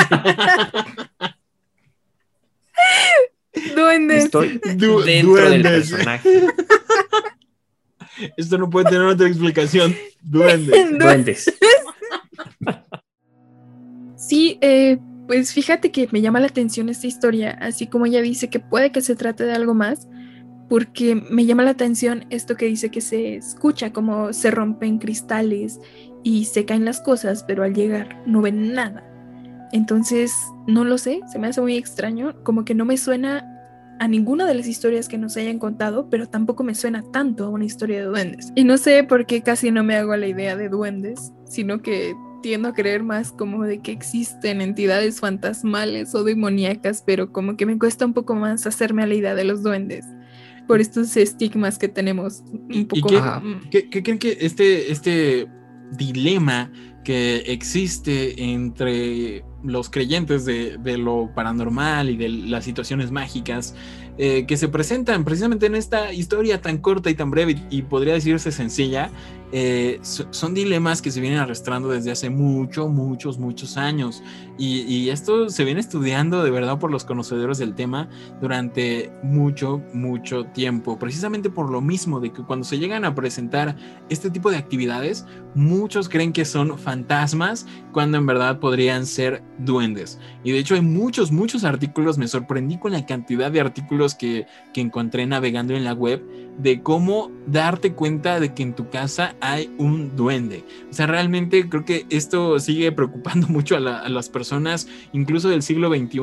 [3.74, 4.24] Duendes.
[4.26, 6.46] Estoy Du- dentro del personaje.
[8.36, 9.96] Esto no puede tener otra explicación.
[10.22, 10.90] Duendes.
[10.98, 11.52] Duendes.
[14.30, 18.48] Sí, eh, pues fíjate que me llama la atención esta historia, así como ella dice
[18.48, 20.08] que puede que se trate de algo más,
[20.68, 25.80] porque me llama la atención esto que dice que se escucha, como se rompen cristales
[26.22, 29.04] y se caen las cosas, pero al llegar no ven nada.
[29.72, 30.32] Entonces,
[30.68, 33.44] no lo sé, se me hace muy extraño, como que no me suena
[33.98, 37.48] a ninguna de las historias que nos hayan contado, pero tampoco me suena tanto a
[37.48, 38.52] una historia de duendes.
[38.54, 42.14] Y no sé por qué casi no me hago la idea de duendes, sino que
[42.42, 47.66] tiendo a creer más como de que existen entidades fantasmales o demoníacas, pero como que
[47.66, 50.04] me cuesta un poco más hacerme a la idea de los duendes
[50.66, 53.08] por estos estigmas que tenemos ¿Y- un y poco.
[53.08, 55.48] qué- mm, ¿Qué, qué creen que este, este
[55.98, 56.70] dilema
[57.04, 63.74] que existe entre los creyentes de, de lo paranormal y de las situaciones mágicas
[64.18, 67.82] eh, que se presentan precisamente en esta historia tan corta y tan breve y, y
[67.82, 69.10] podría decirse sencilla,
[69.52, 74.22] eh, so- son dilemas que se vienen arrastrando desde hace mucho, muchos, muchos años.
[74.58, 78.08] Y, y esto se viene estudiando de verdad por los conocedores del tema
[78.40, 80.98] durante mucho, mucho tiempo.
[80.98, 83.76] Precisamente por lo mismo de que cuando se llegan a presentar
[84.08, 90.18] este tipo de actividades, muchos creen que son fantasmas cuando en verdad podrían ser duendes.
[90.44, 94.46] Y de hecho hay muchos, muchos artículos, me sorprendí con la cantidad de artículos que,
[94.72, 96.22] que encontré navegando en la web
[96.62, 100.64] de cómo darte cuenta de que en tu casa hay un duende.
[100.90, 105.48] O sea, realmente creo que esto sigue preocupando mucho a, la- a las personas, incluso
[105.48, 106.20] del siglo XXI.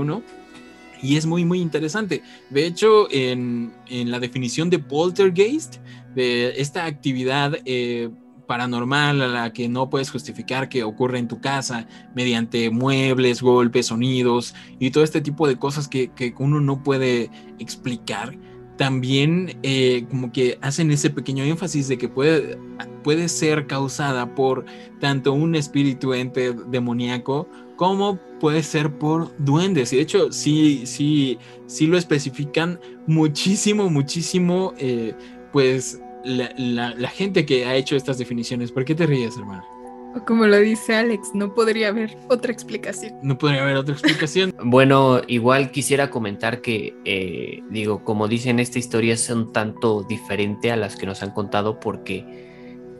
[1.01, 2.23] Y es muy, muy interesante.
[2.49, 5.75] De hecho, en, en la definición de poltergeist,
[6.15, 8.09] de esta actividad eh,
[8.47, 13.87] paranormal a la que no puedes justificar que ocurre en tu casa mediante muebles, golpes,
[13.87, 18.35] sonidos y todo este tipo de cosas que, que uno no puede explicar,
[18.77, 22.57] también eh, como que hacen ese pequeño énfasis de que puede,
[23.03, 24.65] puede ser causada por
[24.99, 29.93] tanto un espíritu ente demoníaco como puede ser por duendes.
[29.93, 31.37] Y de hecho, sí, sí,
[31.67, 35.15] sí lo especifican muchísimo, muchísimo, eh,
[35.51, 38.71] pues la, la- gente que ha hecho estas definiciones.
[38.71, 39.76] ¿Por qué te ríes, hermano?
[40.17, 43.13] O como lo dice Alex, no podría haber otra explicación.
[43.21, 44.53] No podría haber otra explicación.
[44.63, 50.71] Bueno, igual quisiera comentar que, eh, digo, como dicen, esta historia es un tanto diferente
[50.71, 52.25] a las que nos han contado porque,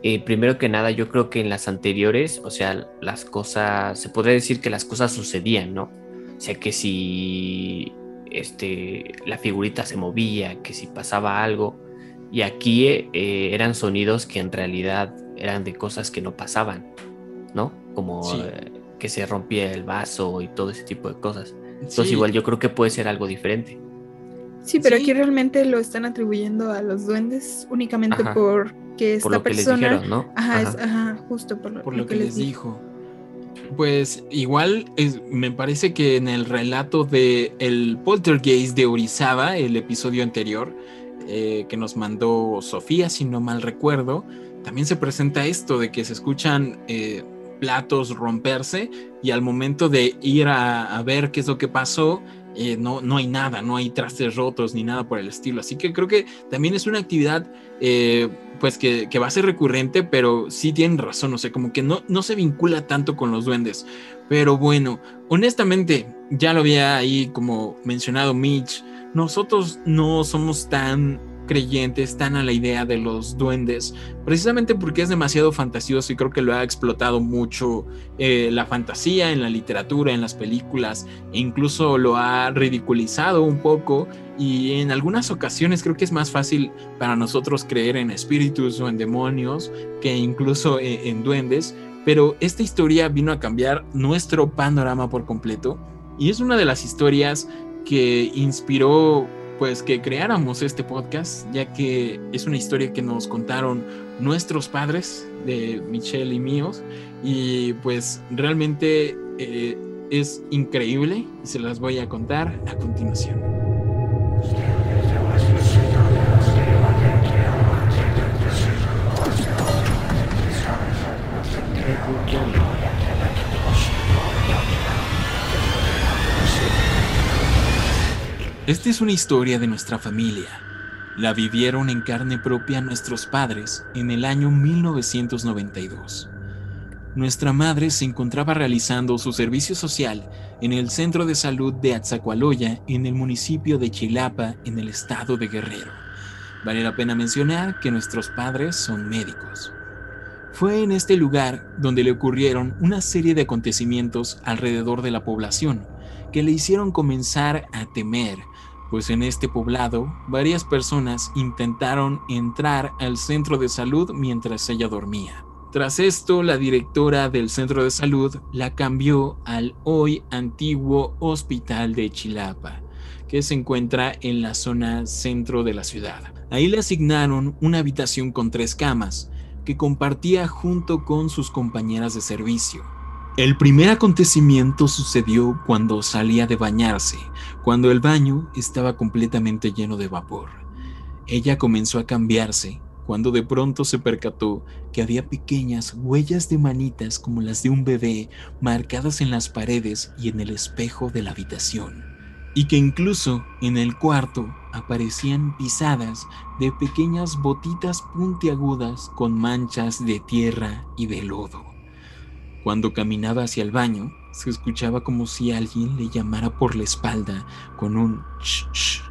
[0.02, 4.08] eh, primero que nada, yo creo que en las anteriores, o sea, las cosas, se
[4.08, 5.90] podría decir que las cosas sucedían, ¿no?
[6.36, 7.92] O sea, que si
[8.30, 11.78] este, la figurita se movía, que si pasaba algo,
[12.30, 16.86] y aquí eh, eh, eran sonidos que en realidad eran de cosas que no pasaban,
[17.58, 17.72] ¿no?
[17.94, 18.40] Como Sí.
[18.44, 21.54] eh, que se rompía el vaso y todo ese tipo de cosas.
[21.74, 22.12] Entonces Sí.
[22.14, 23.76] igual yo creo que puede ser algo diferente.
[24.62, 25.02] Sí, pero Sí.
[25.02, 28.34] aquí realmente lo están atribuyendo a los duendes únicamente Ajá.
[28.34, 30.26] porque esta Por lo que les dijeron, ¿no?
[30.36, 30.62] Ajá, Ajá.
[30.70, 32.78] es- ajá, justo por lo, por lo lo que les dijo.
[33.76, 34.86] Pues igual
[35.30, 40.72] me parece que en el relato de el poltergeist de Orizaba, el episodio anterior
[41.30, 44.24] eh, que nos mandó Sofía, si no mal recuerdo,
[44.64, 47.22] también se presenta esto de que se escuchan eh,
[47.58, 48.90] platos romperse
[49.22, 52.22] y al momento de ir a, ver qué es lo que pasó,
[52.56, 55.60] eh, no, no hay nada, no hay trastes rotos ni nada por el estilo.
[55.60, 57.46] Así que creo que también es una actividad
[57.80, 61.82] eh, pues que, va a ser recurrente, pero sí tienen razón, o sea, como que
[61.82, 63.86] no, no se vincula tanto con los duendes.
[64.28, 72.10] Pero bueno, honestamente, ya lo había ahí como mencionado Mitch, nosotros no somos tan creyentes
[72.10, 73.92] están a la idea de los duendes,
[74.24, 77.84] precisamente porque es demasiado fantasioso y creo que lo ha explotado mucho
[78.18, 83.58] eh, la fantasía en la literatura, en las películas, e incluso lo ha ridiculizado un
[83.58, 84.06] poco
[84.38, 88.88] y en algunas ocasiones creo que es más fácil para nosotros creer en espíritus o
[88.88, 95.10] en demonios que incluso en, en duendes, pero esta historia vino a cambiar nuestro panorama
[95.10, 95.76] por completo
[96.18, 97.48] y es una de las historias
[97.84, 99.26] que inspiró
[99.58, 103.84] pues que creáramos este podcast, ya que es una historia que nos contaron
[104.20, 106.82] nuestros padres, de Michelle y míos,
[107.22, 109.76] y pues realmente eh,
[110.10, 113.40] es increíble y se las voy a contar a continuación.
[128.68, 130.60] Esta es una historia de nuestra familia.
[131.16, 136.28] La vivieron en carne propia nuestros padres en el año 1992.
[137.14, 140.28] Nuestra madre se encontraba realizando su servicio social
[140.60, 145.38] en el Centro de Salud de Atzacualoya en el municipio de Chilapa en el estado
[145.38, 145.90] de Guerrero.
[146.62, 149.72] Vale la pena mencionar que nuestros padres son médicos.
[150.52, 155.86] Fue en este lugar donde le ocurrieron una serie de acontecimientos alrededor de la población
[156.32, 158.38] que le hicieron comenzar a temer
[158.90, 165.44] pues en este poblado varias personas intentaron entrar al centro de salud mientras ella dormía.
[165.70, 172.08] Tras esto, la directora del centro de salud la cambió al hoy antiguo Hospital de
[172.08, 172.80] Chilapa,
[173.28, 176.32] que se encuentra en la zona centro de la ciudad.
[176.50, 179.30] Ahí le asignaron una habitación con tres camas,
[179.66, 182.82] que compartía junto con sus compañeras de servicio.
[183.36, 187.18] El primer acontecimiento sucedió cuando salía de bañarse,
[187.68, 190.48] cuando el baño estaba completamente lleno de vapor.
[191.26, 197.18] Ella comenzó a cambiarse cuando de pronto se percató que había pequeñas huellas de manitas
[197.18, 198.30] como las de un bebé
[198.62, 202.06] marcadas en las paredes y en el espejo de la habitación,
[202.54, 206.26] y que incluso en el cuarto aparecían pisadas
[206.58, 211.66] de pequeñas botitas puntiagudas con manchas de tierra y de lodo.
[212.64, 217.44] Cuando caminaba hacia el baño, se escuchaba como si alguien le llamara por la espalda
[217.76, 219.02] con un ch,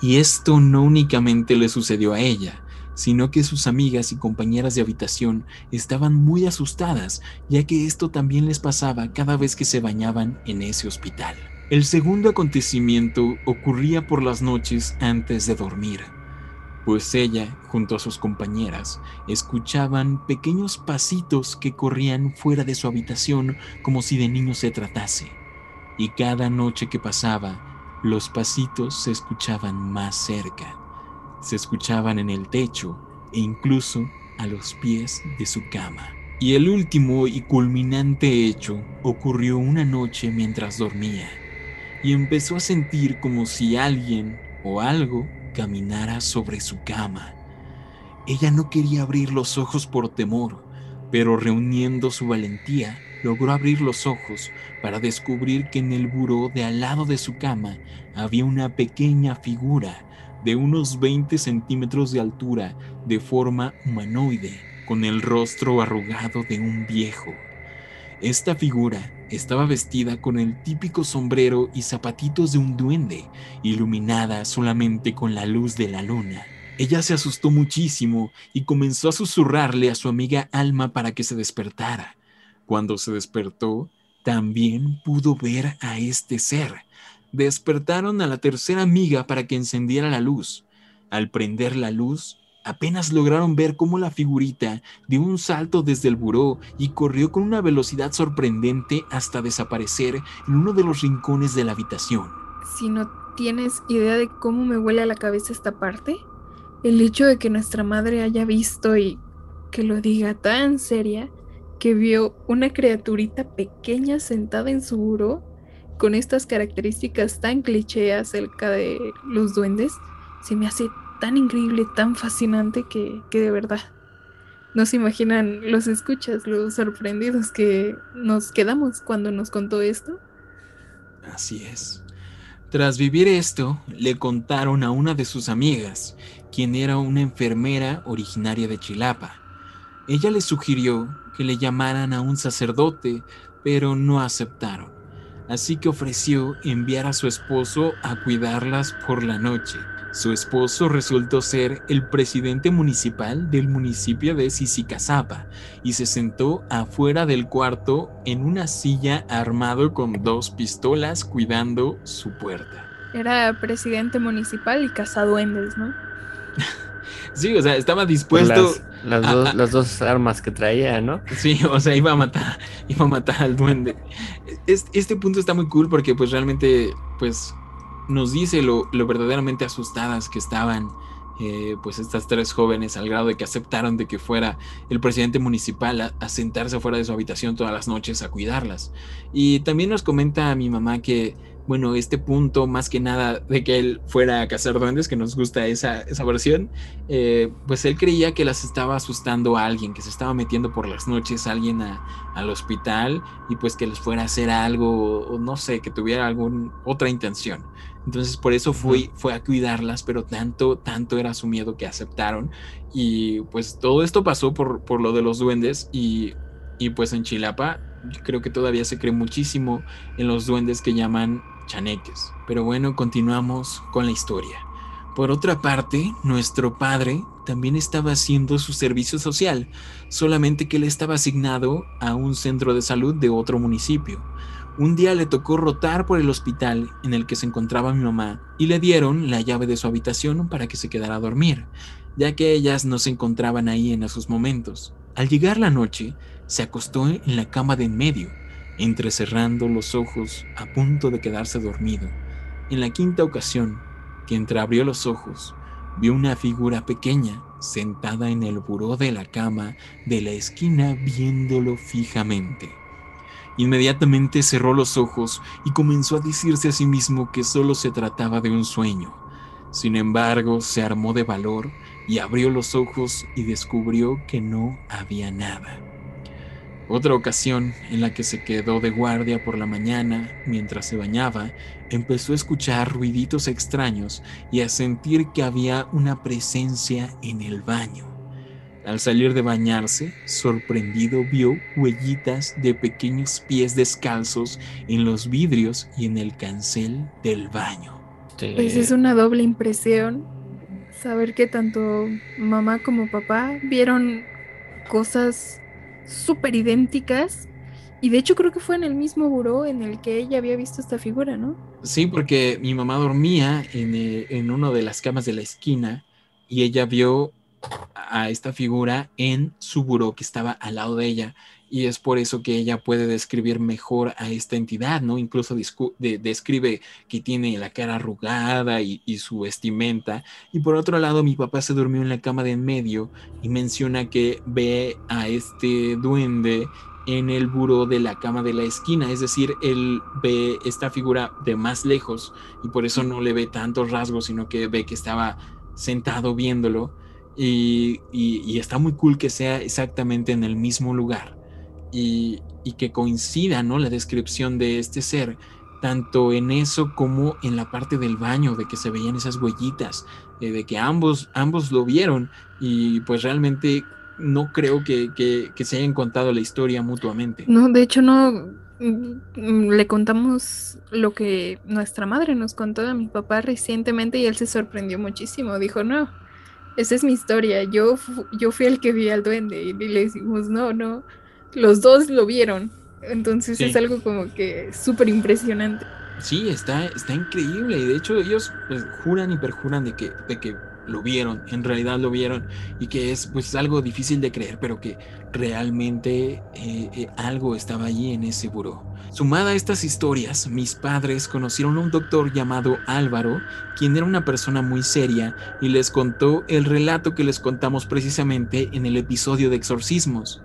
[0.00, 4.80] Y esto no únicamente le sucedió a ella, sino que sus amigas y compañeras de
[4.80, 10.40] habitación estaban muy asustadas, ya que esto también les pasaba cada vez que se bañaban
[10.46, 11.36] en ese hospital.
[11.68, 16.00] El segundo acontecimiento ocurría por las noches antes de dormir
[16.84, 23.56] pues ella, junto a sus compañeras, escuchaban pequeños pasitos que corrían fuera de su habitación
[23.82, 25.30] como si de niños se tratase.
[25.96, 30.76] Y cada noche que pasaba, los pasitos se escuchaban más cerca.
[31.40, 32.98] Se escuchaban en el techo
[33.32, 34.06] e incluso
[34.38, 36.14] a los pies de su cama.
[36.40, 41.30] Y el último y culminante hecho ocurrió una noche mientras dormía,
[42.02, 47.34] y empezó a sentir como si alguien o algo caminara sobre su cama.
[48.26, 50.62] Ella no quería abrir los ojos por temor,
[51.10, 54.50] pero reuniendo su valentía, logró abrir los ojos
[54.82, 57.78] para descubrir que en el buró de al lado de su cama
[58.14, 60.04] había una pequeña figura
[60.44, 62.76] de unos 20 centímetros de altura,
[63.06, 67.32] de forma humanoide, con el rostro arrugado de un viejo.
[68.20, 73.24] Esta figura estaba vestida con el típico sombrero y zapatitos de un duende,
[73.62, 76.44] iluminada solamente con la luz de la luna.
[76.76, 81.36] Ella se asustó muchísimo y comenzó a susurrarle a su amiga Alma para que se
[81.36, 82.16] despertara.
[82.66, 83.88] Cuando se despertó,
[84.24, 86.74] también pudo ver a este ser.
[87.30, 90.64] Despertaron a la tercera amiga para que encendiera la luz.
[91.10, 96.16] Al prender la luz, apenas lograron ver cómo la figurita dio un salto desde el
[96.16, 100.16] buró y corrió con una velocidad sorprendente hasta desaparecer
[100.48, 102.28] en uno de los rincones de la habitación.
[102.76, 106.16] Si no tienes idea de cómo me huele a la cabeza esta parte,
[106.82, 109.18] el hecho de que nuestra madre haya visto y
[109.70, 111.30] que lo diga tan seria,
[111.78, 115.42] que vio una criaturita pequeña sentada en su buró
[115.98, 119.92] con estas características tan cliché acerca de los duendes,
[120.42, 120.88] se me hace
[121.20, 123.80] tan increíble, tan fascinante que, que de verdad
[124.74, 130.18] no se imaginan los escuchas, los sorprendidos que nos quedamos cuando nos contó esto.
[131.32, 132.02] Así es.
[132.70, 136.16] Tras vivir esto, le contaron a una de sus amigas,
[136.50, 139.36] quien era una enfermera originaria de Chilapa.
[140.08, 143.22] Ella le sugirió que le llamaran a un sacerdote,
[143.62, 144.92] pero no aceptaron.
[145.48, 149.78] Así que ofreció enviar a su esposo a cuidarlas por la noche.
[150.14, 155.46] Su esposo resultó ser el presidente municipal del municipio de Sisicazapa
[155.82, 162.30] y se sentó afuera del cuarto en una silla armado con dos pistolas cuidando su
[162.30, 162.88] puerta.
[163.12, 165.92] Era presidente municipal y cazaduendes, ¿no?
[167.34, 168.72] sí, o sea, estaba dispuesto.
[169.02, 171.22] Las, dos, armas que traía, ¿no?
[171.36, 173.96] Sí, o sea, iba a matar, iba a matar al duende.
[174.68, 177.52] Este punto está muy cool porque, pues, realmente, pues,
[178.08, 180.90] nos dice lo, verdaderamente asustadas que estaban
[181.40, 184.56] eh, pues estas tres jóvenes al grado de que aceptaron de que fuera
[184.88, 188.92] el presidente municipal a, sentarse fuera de su habitación todas las noches a cuidarlas.
[189.32, 191.34] Y también nos comenta mi mamá que,
[191.66, 195.34] bueno, este punto más que nada de que él fuera a cazar duendes, que nos
[195.34, 196.70] gusta esa, esa versión,
[197.08, 200.86] eh, pues él creía que las estaba asustando a alguien, que se estaba metiendo por
[200.86, 205.36] las noches a alguien al hospital y pues que les fuera a hacer algo, o
[205.38, 207.64] no sé, que tuviera alguna otra intención.
[208.06, 212.50] Entonces por eso fue, fue a cuidarlas, pero tanto, tanto era su miedo que aceptaron.
[212.92, 216.34] Y pues todo esto pasó por, por lo de los duendes y,
[216.78, 217.80] y pues en Chilapa
[218.22, 219.82] creo que todavía se cree muchísimo
[220.18, 222.32] en los duendes que llaman chaneques.
[222.46, 224.58] Pero bueno, continuamos con la historia.
[225.14, 229.68] Por otra parte, nuestro padre también estaba haciendo su servicio social,
[230.08, 234.20] solamente que él estaba asignado a un centro de salud de otro municipio.
[234.76, 238.40] Un día le tocó rotar por el hospital en el que se encontraba mi mamá
[238.58, 241.66] y le dieron la llave de su habitación para que se quedara a dormir,
[242.16, 244.92] ya que ellas no se encontraban ahí en esos momentos.
[245.14, 246.16] Al llegar la noche,
[246.48, 248.30] se acostó en la cama de en medio,
[248.76, 252.10] entrecerrando los ojos a punto de quedarse dormido.
[252.68, 253.78] En la quinta ocasión
[254.26, 255.54] que entreabrió los ojos,
[255.98, 261.76] vio una figura pequeña sentada en el buró de la cama de la esquina viéndolo
[261.76, 262.83] fijamente.
[263.56, 268.40] Inmediatamente cerró los ojos y comenzó a decirse a sí mismo que solo se trataba
[268.40, 269.14] de un sueño.
[269.70, 271.70] Sin embargo, se armó de valor
[272.06, 275.80] y abrió los ojos y descubrió que no había nada.
[276.86, 281.52] Otra ocasión en la que se quedó de guardia por la mañana mientras se bañaba,
[281.90, 288.13] empezó a escuchar ruiditos extraños y a sentir que había una presencia en el baño.
[288.84, 296.06] Al salir de bañarse, sorprendido vio huellitas de pequeños pies descalzos en los vidrios y
[296.06, 297.98] en el cancel del baño.
[298.38, 300.24] Pues es una doble impresión
[301.02, 302.08] saber que tanto
[302.38, 304.24] mamá como papá vieron
[304.88, 305.60] cosas
[306.06, 307.48] súper idénticas
[308.00, 310.56] y de hecho creo que fue en el mismo buró en el que ella había
[310.56, 311.56] visto esta figura, ¿no?
[311.82, 316.04] Sí, porque mi mamá dormía en, eh, en una de las camas de la esquina
[316.48, 317.32] y ella vio
[317.94, 321.34] a esta figura en su buró que estaba al lado de ella
[321.74, 325.18] y es por eso que ella puede describir mejor a esta entidad, ¿no?
[325.18, 325.56] Incluso
[325.98, 330.22] describe que tiene la cara arrugada y, su vestimenta.
[330.52, 333.10] Y por otro lado, mi papá se durmió en la cama de en medio
[333.42, 336.68] y menciona que ve a este duende
[337.06, 341.32] en el buró de la cama de la esquina, es decir, él ve esta figura
[341.44, 344.94] de más lejos y por eso no le ve tantos rasgos, sino que ve que
[344.94, 345.38] estaba
[345.74, 346.92] sentado viéndolo
[347.36, 351.36] y, está muy cool que sea exactamente en el mismo lugar
[351.92, 352.40] y,
[352.78, 353.78] que coincida ¿no?
[353.78, 355.36] la descripción de este ser,
[355.82, 360.06] tanto en eso como en la parte del baño, de que se veían esas huellitas,
[360.40, 363.84] eh, de que ambos, ambos lo vieron y pues realmente
[364.18, 367.44] no creo que, que, se hayan contado la historia mutuamente.
[367.46, 368.32] No, de hecho no,
[368.80, 374.36] mm, le contamos lo que nuestra madre nos contó a mi papá recientemente y él
[374.36, 375.58] se sorprendió muchísimo.
[375.58, 376.08] Dijo, no,
[376.76, 377.64] esa es mi historia.
[377.64, 377.98] Yo,
[378.32, 381.02] yo fui el que vi al duende y le decimos, no, no,
[381.54, 382.70] los dos lo vieron.
[383.02, 385.84] Entonces es algo como que súper impresionante.
[386.18, 387.78] Sí, está, está increíble.
[387.78, 390.56] Y de hecho ellos pues, juran y perjuran de que, de que
[390.86, 392.46] lo vieron, en realidad lo vieron.
[392.80, 394.98] Y que es pues algo difícil de creer, pero que
[395.32, 398.93] realmente eh, eh, algo estaba allí en ese buró.
[399.12, 403.40] Sumada a estas historias, mis padres conocieron a un doctor llamado Álvaro,
[403.76, 408.68] quien era una persona muy seria y les contó el relato que les contamos precisamente
[408.72, 410.42] en el episodio de exorcismos.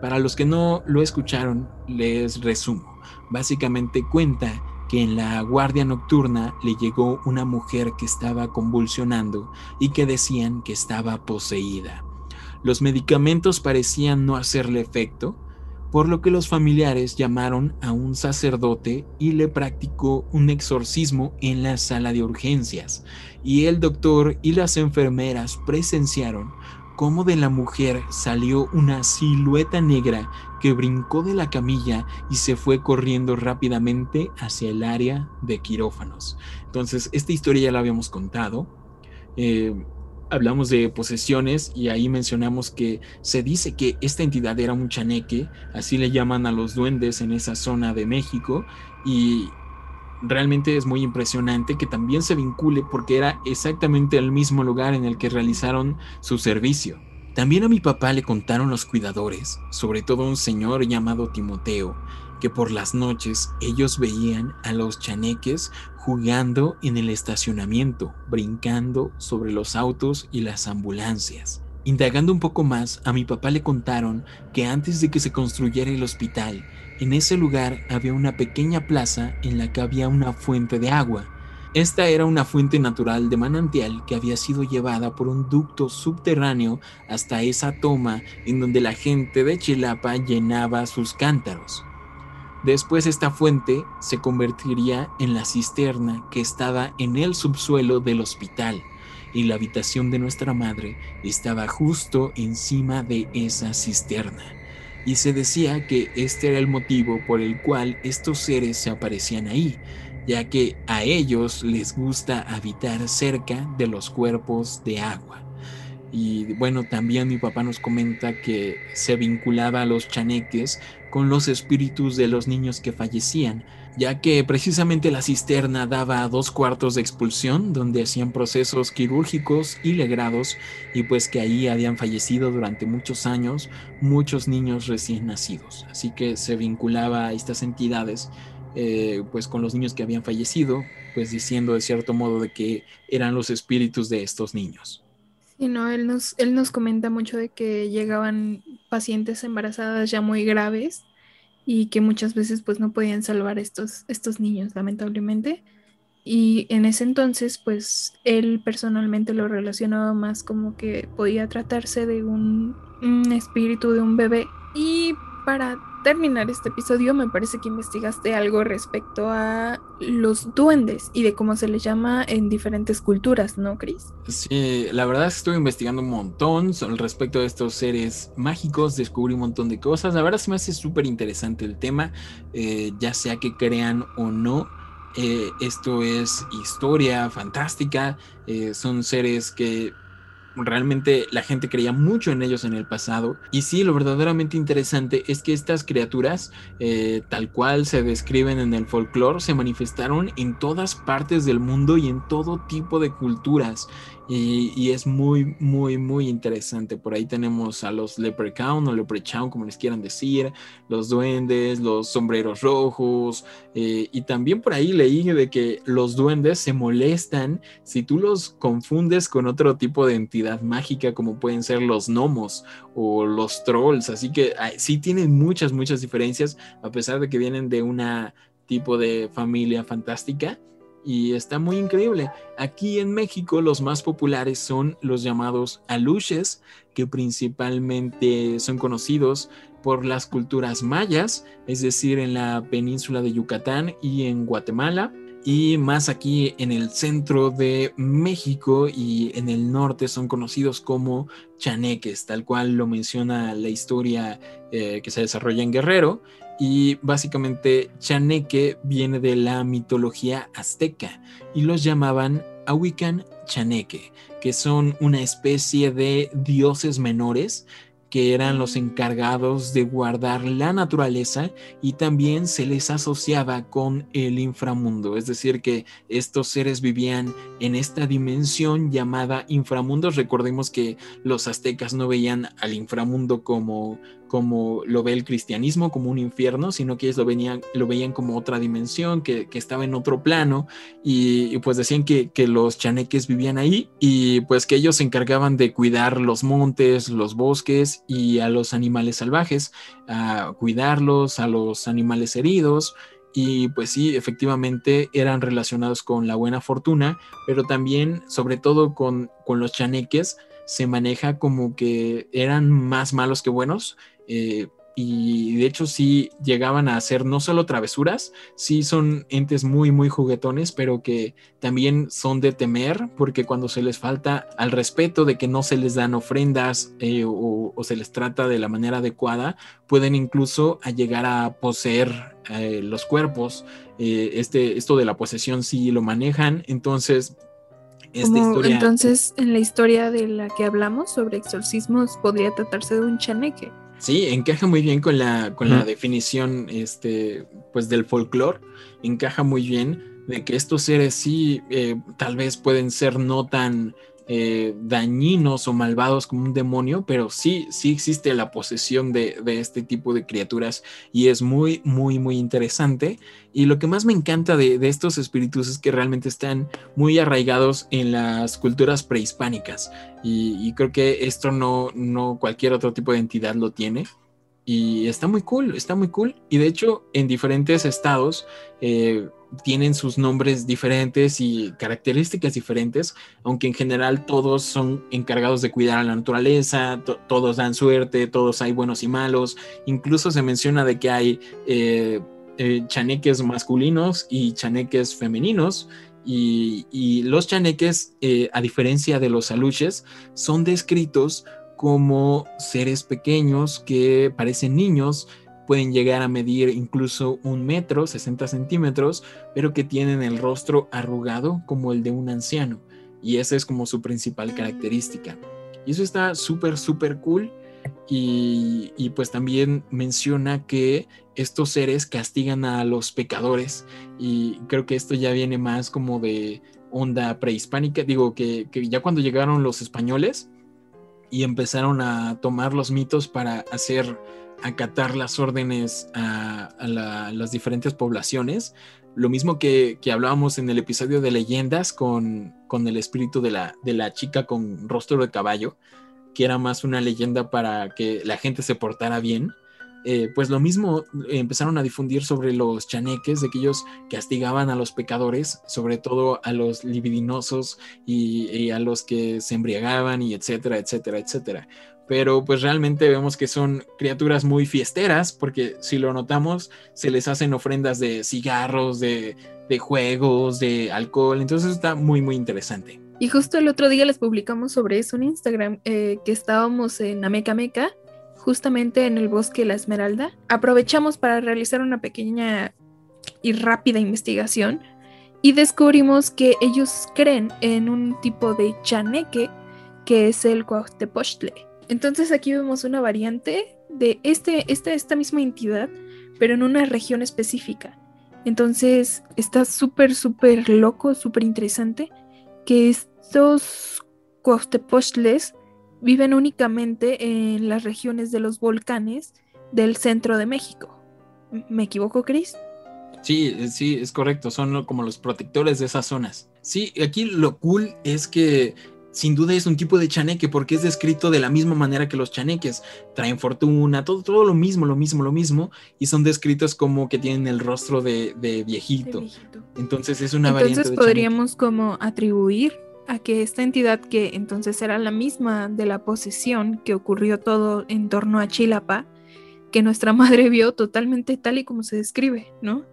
[0.00, 3.00] Para los que no lo escucharon, les resumo.
[3.30, 9.50] Básicamente cuenta que en la guardia nocturna le llegó una mujer que estaba convulsionando
[9.80, 12.04] y que decían que estaba poseída.
[12.62, 15.36] Los medicamentos parecían no hacerle efecto,
[15.90, 21.62] por lo que los familiares llamaron a un sacerdote y le practicó un exorcismo en
[21.62, 23.04] la sala de urgencias,
[23.42, 26.52] y el doctor y las enfermeras presenciaron
[26.96, 30.30] cómo de la mujer salió una silueta negra
[30.60, 36.38] que brincó de la camilla y se fue corriendo rápidamente hacia el área de quirófanos.
[36.64, 38.66] Entonces, esta historia ya la habíamos contado.
[39.36, 39.74] Eh,
[40.30, 45.48] hablamos de posesiones y ahí mencionamos que se dice que esta entidad era un chaneque,
[45.74, 48.64] así le llaman a los duendes en esa zona de México
[49.04, 49.48] y
[50.22, 55.04] realmente es muy impresionante que también se vincule porque era exactamente el mismo lugar en
[55.04, 56.98] el que realizaron su servicio.
[57.34, 61.94] También a mi papá le contaron los cuidadores, sobre todo un señor llamado Timoteo,
[62.40, 65.70] que por las noches ellos veían a los chaneques
[66.06, 71.62] jugando en el estacionamiento, brincando sobre los autos y las ambulancias.
[71.82, 75.90] Indagando un poco más, a mi papá le contaron que antes de que se construyera
[75.90, 76.64] el hospital,
[77.00, 81.26] en ese lugar había una pequeña plaza en la que había una fuente de agua.
[81.74, 86.78] Esta era una fuente natural de manantial que había sido llevada por un ducto subterráneo
[87.08, 91.84] hasta esa toma en donde la gente de Chilapa llenaba sus cántaros.
[92.66, 98.82] Después esta fuente se convertiría en la cisterna que estaba en el subsuelo del hospital
[99.32, 104.42] y la habitación de nuestra madre estaba justo encima de esa cisterna
[105.04, 109.46] y se decía que este era el motivo por el cual estos seres se aparecían
[109.46, 109.78] ahí,
[110.26, 115.46] ya que a ellos les gusta habitar cerca de los cuerpos de agua.
[116.12, 120.80] Y bueno, también mi papá nos comenta que se vinculaba a los chaneques
[121.16, 123.64] con los espíritus de los niños que fallecían,
[123.96, 129.94] ya que precisamente la cisterna daba dos cuartos de expulsión donde hacían procesos quirúrgicos y
[129.94, 130.58] legrados
[130.92, 133.70] y pues que ahí habían fallecido durante muchos años
[134.02, 135.86] muchos niños recién nacidos.
[135.90, 138.28] Así que se vinculaba a estas entidades
[138.74, 142.84] eh, pues con los niños que habían fallecido, pues diciendo de cierto modo de que
[143.08, 145.05] eran los espíritus de estos niños.
[145.58, 150.44] Sí, no, él nos, él nos comenta mucho de que llegaban pacientes embarazadas ya muy
[150.44, 151.04] graves
[151.64, 155.64] y que muchas veces pues no podían salvar estos, estos niños, lamentablemente.
[156.24, 162.24] Y en ese entonces, pues él personalmente lo relacionaba más como que podía tratarse de
[162.24, 164.46] un, un espíritu de un bebé.
[164.74, 165.14] Y
[165.46, 171.34] para terminar este episodio, me parece que investigaste algo respecto a los duendes y de
[171.34, 174.14] cómo se les llama en diferentes culturas, ¿no, Chris?
[174.28, 179.34] Sí, la verdad es que estuve investigando un montón respecto a estos seres mágicos, descubrí
[179.34, 180.14] un montón de cosas.
[180.14, 182.12] La verdad se me hace súper interesante el tema,
[182.52, 184.68] eh, ya sea que crean o no.
[185.16, 189.92] Eh, esto es historia fantástica, eh, son seres que
[190.56, 193.36] realmente la gente creía mucho en ellos en el pasado.
[193.50, 198.74] Y sí, lo verdaderamente interesante es que estas criaturas, eh, tal cual se describen en
[198.74, 203.88] el folclore, se manifestaron en todas partes del mundo y en todo tipo de culturas.
[204.28, 206.96] Y, es muy, muy, muy interesante.
[206.96, 210.52] Por ahí tenemos a los leprechaun o leprechaun, como les quieran decir,
[210.88, 213.44] los duendes, los sombreros rojos.
[213.74, 218.50] Eh, y también por ahí leí de que los duendes se molestan si tú los
[218.50, 222.64] confundes con otro tipo de entidad mágica, como pueden ser los gnomos
[222.94, 224.10] o los trolls.
[224.10, 228.34] Así que sí tienen muchas, muchas diferencias, a pesar de que vienen de una
[228.66, 230.58] tipo de familia fantástica
[231.06, 232.30] y está muy increíble.
[232.58, 236.62] Aquí en México los más populares son los llamados aluches,
[236.94, 239.48] que principalmente son conocidos
[239.82, 245.12] por las culturas mayas, es decir, en la península de Yucatán y en Guatemala.
[245.44, 251.28] Y más aquí en el centro de México y en el norte son conocidos como
[251.56, 254.40] chaneques, tal cual lo menciona la historia
[254.72, 256.20] eh, que se desarrolla en Guerrero.
[256.58, 261.20] Y básicamente Chaneque viene de la mitología azteca
[261.54, 267.66] y los llamaban Awican Chaneque, que son una especie de dioses menores
[268.10, 271.50] que eran los encargados de guardar la naturaleza
[271.82, 277.74] y también se les asociaba con el inframundo, es decir, que estos seres vivían en
[277.74, 280.10] esta dimensión llamada inframundo.
[280.10, 283.98] Recordemos que los aztecas no veían al inframundo como
[284.28, 288.12] como lo ve el cristianismo, como un infierno, sino que ellos lo, venían, lo veían
[288.12, 290.66] como otra dimensión, que, estaba en otro plano,
[291.02, 295.72] y, pues decían que, los chaneques vivían ahí y pues que ellos se encargaban de
[295.72, 299.72] cuidar los montes, los bosques y a los animales salvajes,
[300.06, 302.94] a cuidarlos, a los animales heridos.
[303.34, 309.30] Y pues sí, efectivamente eran relacionados con la buena fortuna, pero también, sobre todo con,
[309.44, 313.96] con los chaneques, se maneja como que eran más malos que buenos
[314.28, 314.68] eh,
[314.98, 320.08] y de hecho sí llegaban a hacer no solo travesuras, sí son entes muy, muy
[320.08, 325.36] juguetones, pero que también son de temer, porque cuando se les falta al respeto de
[325.36, 329.58] que no se les dan ofrendas eh, o, se les trata de la manera adecuada,
[329.86, 333.66] pueden incluso llegar a poseer eh, los cuerpos.
[333.98, 337.36] este, esto de la posesión sí lo manejan, entonces
[338.12, 343.70] entonces, en la historia de la que hablamos sobre exorcismos, podría tratarse de un chaneque.
[343.98, 348.60] Sí, encaja muy bien con la, con la definición este, pues del folclore,
[349.02, 353.94] encaja muy bien de que estos seres sí eh, tal vez pueden ser no tan
[354.28, 359.82] eh, dañinos o malvados como un demonio, pero sí, sí existe la posesión de, este
[359.82, 363.20] tipo de criaturas y es muy, muy, muy interesante.
[363.52, 367.86] Y lo que más me encanta de, estos espíritus es que realmente están muy arraigados
[367.90, 369.92] en las culturas prehispánicas
[370.24, 374.06] y, creo que esto no, no cualquier otro tipo de entidad lo tiene.
[374.68, 376.34] Y está muy cool, está muy cool.
[376.50, 378.48] Y de hecho, en diferentes estados,
[378.80, 379.28] eh,
[379.62, 383.14] tienen sus nombres diferentes y características diferentes,
[383.44, 388.60] aunque en general todos son encargados de cuidar a la naturaleza, todos dan suerte, todos
[388.60, 389.56] hay buenos y malos,
[389.86, 392.20] incluso se menciona de que hay eh,
[392.58, 395.88] eh, chaneques masculinos y chaneques femeninos,
[396.28, 398.16] y, los chaneques,
[398.52, 400.04] a diferencia de los aluches,
[400.34, 401.44] son descritos
[401.76, 405.28] como seres pequeños que parecen niños,
[405.66, 409.22] pueden llegar a medir incluso un metro, 60 centímetros,
[409.54, 412.80] pero que tienen el rostro arrugado como el de un anciano.
[413.22, 415.36] Y esa es como su principal característica.
[415.84, 417.52] Y eso está súper, súper cool.
[418.08, 421.06] Y, y, pues también menciona que
[421.36, 423.84] estos seres castigan a los pecadores.
[424.18, 428.02] Y creo que esto ya viene más como de onda prehispánica.
[428.02, 430.50] Digo que, que ya cuando llegaron los españoles
[431.30, 434.18] y empezaron a tomar los mitos para hacer
[434.62, 438.74] acatar las órdenes a, las diferentes poblaciones.
[439.14, 443.74] Lo mismo que, hablábamos en el episodio de leyendas con, con el espíritu de la,
[443.82, 445.76] de la chica con rostro de caballo,
[446.34, 449.52] que era más una leyenda para que la gente se portara bien.
[450.08, 454.76] Eh, pues lo mismo empezaron a difundir sobre los chaneques, de que ellos castigaban a
[454.76, 460.32] los pecadores, sobre todo a los libidinosos y, y, a los que se embriagaban y
[460.32, 461.68] etcétera, etcétera, etcétera
[462.06, 467.28] pero pues realmente vemos que son criaturas muy fiesteras, porque si lo notamos, se les
[467.28, 469.36] hacen ofrendas de cigarros, de,
[469.78, 473.00] juegos, de alcohol, entonces está muy, muy interesante.
[473.18, 477.24] Y justo el otro día les publicamos sobre eso en Instagram, eh, que estábamos en
[477.24, 477.90] Amecameca,
[478.46, 480.30] justamente en el bosque La Esmeralda.
[480.48, 482.74] Aprovechamos para realizar una pequeña
[483.42, 484.80] y rápida investigación
[485.42, 489.50] y descubrimos que ellos creen en un tipo de chaneque
[490.06, 491.52] que es el Cuauhtepochtli
[491.88, 495.88] entonces aquí vemos una variante de este, este, esta misma entidad,
[496.38, 497.98] pero en una región específica.
[498.44, 502.10] Entonces está súper, súper loco, súper interesante
[502.64, 504.02] que estos
[504.42, 505.54] Cuauhtepochtles
[506.06, 509.34] viven únicamente en las regiones de los volcanes
[509.72, 510.96] del centro de México.
[511.68, 512.56] ¿Me equivoco, Chris?
[513.22, 514.52] Sí, sí, es correcto.
[514.52, 516.48] Son como los protectores de esas zonas.
[516.62, 518.76] Sí, aquí lo cool es que
[519.10, 522.16] sin duda es un tipo de chaneque porque es descrito de la misma manera que
[522.16, 522.84] los chaneques.
[523.16, 525.72] Traen fortuna, todo, todo lo mismo, lo mismo, lo mismo.
[525.98, 528.32] Y son descritos como que tienen el rostro de,
[528.64, 529.24] viejito.
[529.76, 530.82] Entonces es una variante.
[530.82, 536.04] Entonces podríamos como atribuir a que esta entidad que entonces era la misma de la
[536.04, 539.06] posesión que ocurrió todo en torno a Chilapa,
[539.72, 542.84] que nuestra madre vio totalmente tal y como se describe, ¿no?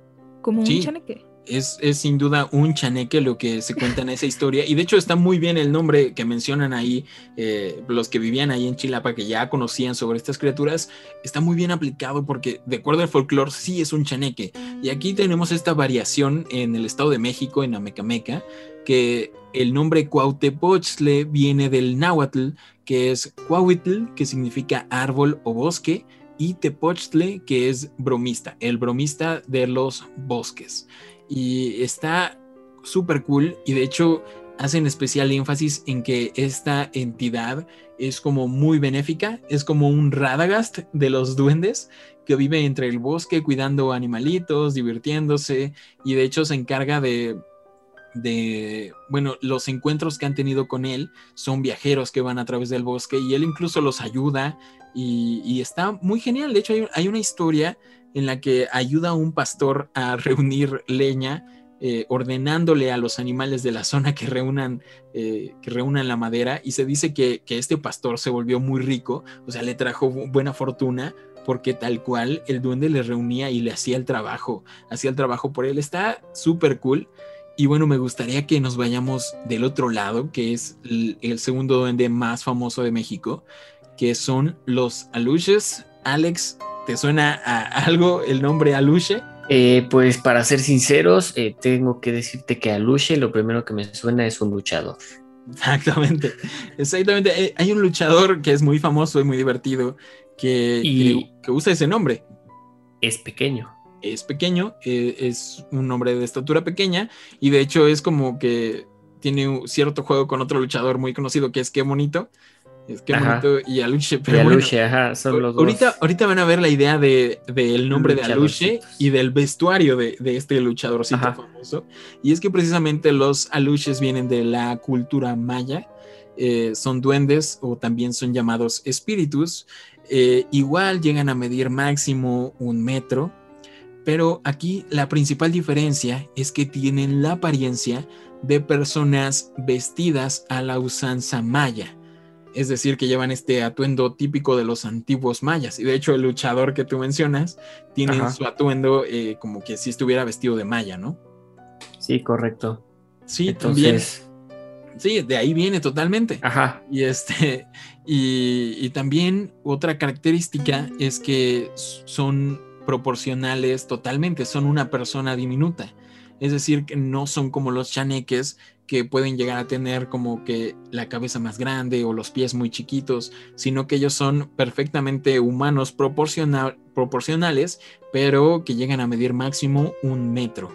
[0.42, 4.66] Como un chaneque es, sin duda un chaneque lo que se cuenta en esa historia.
[4.66, 7.06] Y de hecho está muy bien el nombre que mencionan ahí,
[7.38, 10.90] eh, los que vivían ahí en Chilapa, que ya conocían sobre estas criaturas,
[11.24, 14.52] está muy bien aplicado porque de acuerdo al folclore sí es un chaneque.
[14.82, 18.44] Y aquí tenemos esta variación en el Estado de México, en Amecameca,
[18.86, 22.50] que el nombre Cuauhtepochtli viene del náhuatl,
[22.86, 26.06] que es Cuauhitl, que significa árbol o bosque,
[26.38, 30.88] y Tepochtle, que es bromista, el bromista de los bosques.
[31.30, 32.38] Y está
[32.84, 34.24] súper cool y de hecho
[34.60, 37.66] hacen especial énfasis en que esta entidad
[37.98, 41.90] es como muy benéfica, es como un Radagast de los duendes
[42.26, 45.74] que vive entre el bosque cuidando animalitos, divirtiéndose
[46.04, 47.38] y de hecho se encarga de
[48.14, 52.70] de, bueno, los encuentros que han tenido con él son viajeros que van a través
[52.70, 54.58] del bosque y él incluso los ayuda
[54.94, 56.54] y, está muy genial.
[56.54, 57.78] De hecho, hay, una historia
[58.14, 61.46] en la que ayuda a un pastor a reunir leña
[61.80, 64.82] eh, ordenándole a los animales de la zona que reúnan,
[65.14, 69.26] eh, que reúnan la madera y se dice que, este pastor se volvió muy rico,
[69.46, 71.14] o sea, le trajo buena fortuna
[71.46, 75.52] porque tal cual el duende le reunía y le hacía el trabajo, hacía el trabajo
[75.52, 75.78] por él.
[75.78, 77.10] Está súper cool.
[77.56, 82.10] Y bueno, me gustaría que nos vayamos del otro lado, que es el, segundo duende
[82.10, 83.46] más famoso de México,
[83.96, 85.86] que son los aluches.
[86.04, 89.22] Alex, ¿te suena a algo el nombre aluche?
[89.50, 93.74] Eh, pues para ser sinceros, eh, tengo que decirte que a Luche lo primero que
[93.74, 94.98] me suena es un luchador.
[95.52, 96.32] Exactamente,
[96.78, 97.44] exactamente.
[97.44, 99.98] Eh, hay un luchador que es muy famoso y muy divertido
[100.38, 102.24] que, que, usa ese nombre.
[103.02, 103.70] Es pequeño.
[104.04, 108.86] Es pequeño, es un hombre de estatura pequeña y de hecho es como que
[109.20, 112.30] tiene un cierto juego con otro luchador muy conocido que es Qué Bonito,
[112.88, 113.60] es que bonito.
[113.66, 115.96] Y Aluche, pero Aluche, ajá, son los ahorita, dos.
[116.02, 120.18] Ahorita van a ver la idea del de, nombre de Aluche y del vestuario de,
[120.20, 121.86] de este luchadorcito famoso.
[122.22, 125.88] Y es que precisamente los Aluches vienen de la cultura maya.
[126.36, 129.66] Eh, son duendes o también son llamados espíritus.
[130.10, 133.32] Eh, igual llegan a medir máximo un metro.
[134.06, 138.08] Pero aquí la principal diferencia es que tienen la apariencia
[138.42, 141.96] de personas vestidas a la usanza maya
[142.54, 145.80] es decir, que llevan este atuendo típico de los antiguos mayas.
[145.80, 147.58] Y de hecho, el luchador que tú mencionas
[147.94, 151.18] tiene su atuendo eh, como que si estuviera vestido de maya, ¿no?
[152.00, 152.86] Sí, correcto.
[153.26, 154.00] Sí, también.
[154.98, 156.40] Sí, de ahí viene totalmente.
[156.42, 156.84] Ajá.
[156.92, 157.68] Y este,
[158.06, 165.94] y, y también otra característica es que son proporcionales totalmente, son una persona diminuta.
[166.40, 168.58] Es decir, que no son como los chaneques
[168.88, 172.70] que pueden llegar a tener como que la cabeza más grande o los pies muy
[172.70, 177.80] chiquitos, sino que ellos son perfectamente humanos proporcionales,
[178.12, 180.72] pero que llegan a medir máximo un metro.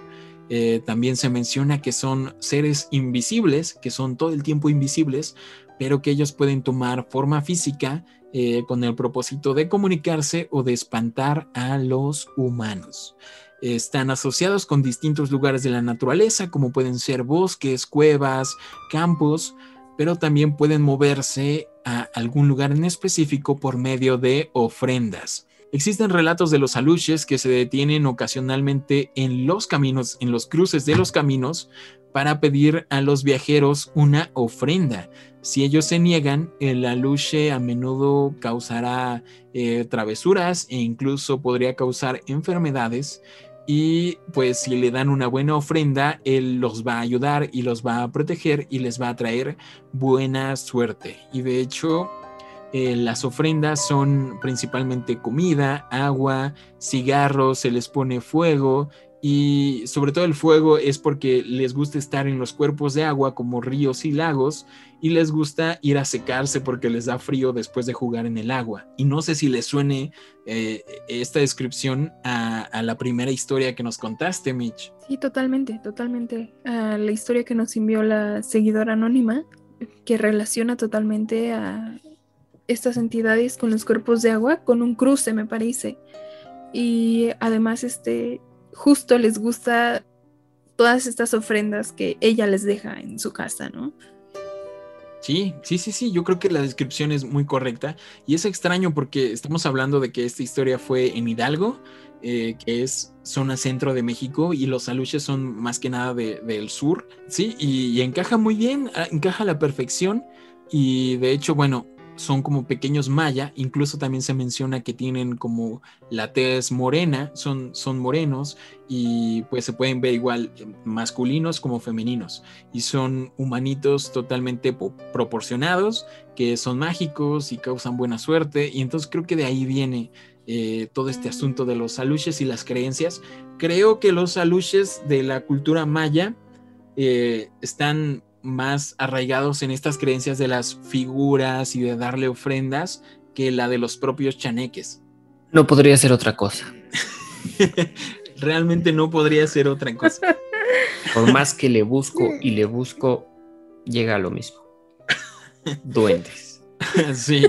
[0.49, 5.37] Eh, también se menciona que son seres invisibles, que son todo el tiempo invisibles,
[5.79, 10.73] pero que ellos pueden tomar forma física eh, con el propósito de comunicarse o de
[10.73, 13.17] espantar a los humanos
[13.61, 18.57] están asociados con distintos lugares de la naturaleza, como pueden ser bosques, cuevas,
[18.91, 19.55] campos,
[19.97, 25.47] pero también pueden moverse a algún lugar en específico por medio de ofrendas.
[25.71, 30.87] Existen relatos de los aluches que se detienen ocasionalmente en los caminos, en los cruces
[30.87, 31.69] de los caminos,
[32.13, 35.11] para pedir a los viajeros una ofrenda.
[35.41, 39.23] Si ellos se niegan, el aluche a menudo causará
[39.55, 43.23] eh, travesuras e incluso podría causar enfermedades
[43.71, 47.87] y pues si le dan una buena ofrenda, Él los va a ayudar y los
[47.87, 49.59] va a proteger y les va a traer
[49.93, 51.19] buena suerte.
[51.35, 52.11] Y de hecho,
[52.73, 58.89] eh, las ofrendas son principalmente comida, agua, cigarros, se les pone fuego
[59.21, 63.35] y sobre todo el fuego es porque les gusta estar en los cuerpos de agua
[63.35, 64.65] como ríos y lagos
[65.01, 68.51] y les gusta ir a secarse porque les da frío después de jugar en el
[68.51, 68.87] agua.
[68.97, 70.13] Y no sé si les suene
[70.47, 74.93] eh, esta descripción a, la primera historia que nos contaste, Mitch.
[75.09, 76.55] Sí, totalmente, totalmente.
[76.65, 79.45] A la historia que nos envió la seguidora anónima,
[80.05, 82.01] que relaciona totalmente a
[82.69, 85.99] estas entidades con los cuerpos de agua, con un cruce, me parece.
[86.73, 88.41] Y además, este,
[88.79, 90.05] justo les gusta
[90.77, 93.93] todas estas ofrendas que ella les deja en su casa, ¿no?
[95.21, 97.97] Sí, sí, sí, sí, yo creo que la descripción es muy correcta.
[98.25, 101.83] Y es extraño porque estamos hablando de que esta historia fue en Hidalgo,
[102.23, 106.69] eh, que es zona centro de México y los aluches son más que nada del
[106.69, 110.23] sur, sí, y, encaja muy bien, ah, encaja a la perfección.
[110.71, 111.85] Y de hecho, bueno,
[112.19, 117.75] son como pequeños maya, incluso también se menciona que tienen como la tez morena, son,
[117.75, 118.59] son morenos
[118.89, 120.53] y pues se pueden ver igual
[120.85, 122.43] masculinos como femeninos
[122.73, 124.77] y son humanitos totalmente
[125.13, 130.11] proporcionados, que son mágicos y causan buena suerte y entonces creo que de ahí viene
[130.49, 133.23] eh, todo este asunto de los aluches y las creencias.
[133.59, 136.35] Creo que los aluches de la cultura maya
[136.97, 143.03] eh, están más arraigados en estas creencias de las figuras y de darle ofrendas
[143.35, 145.03] que la de los propios chaneques.
[145.53, 146.67] No podría ser otra cosa.
[148.37, 150.37] Realmente no podría ser otra cosa.
[151.15, 153.27] Por más que le busco y le busco,
[153.85, 154.59] llega a lo mismo.
[155.85, 156.63] Duendes.
[157.15, 157.47] sí.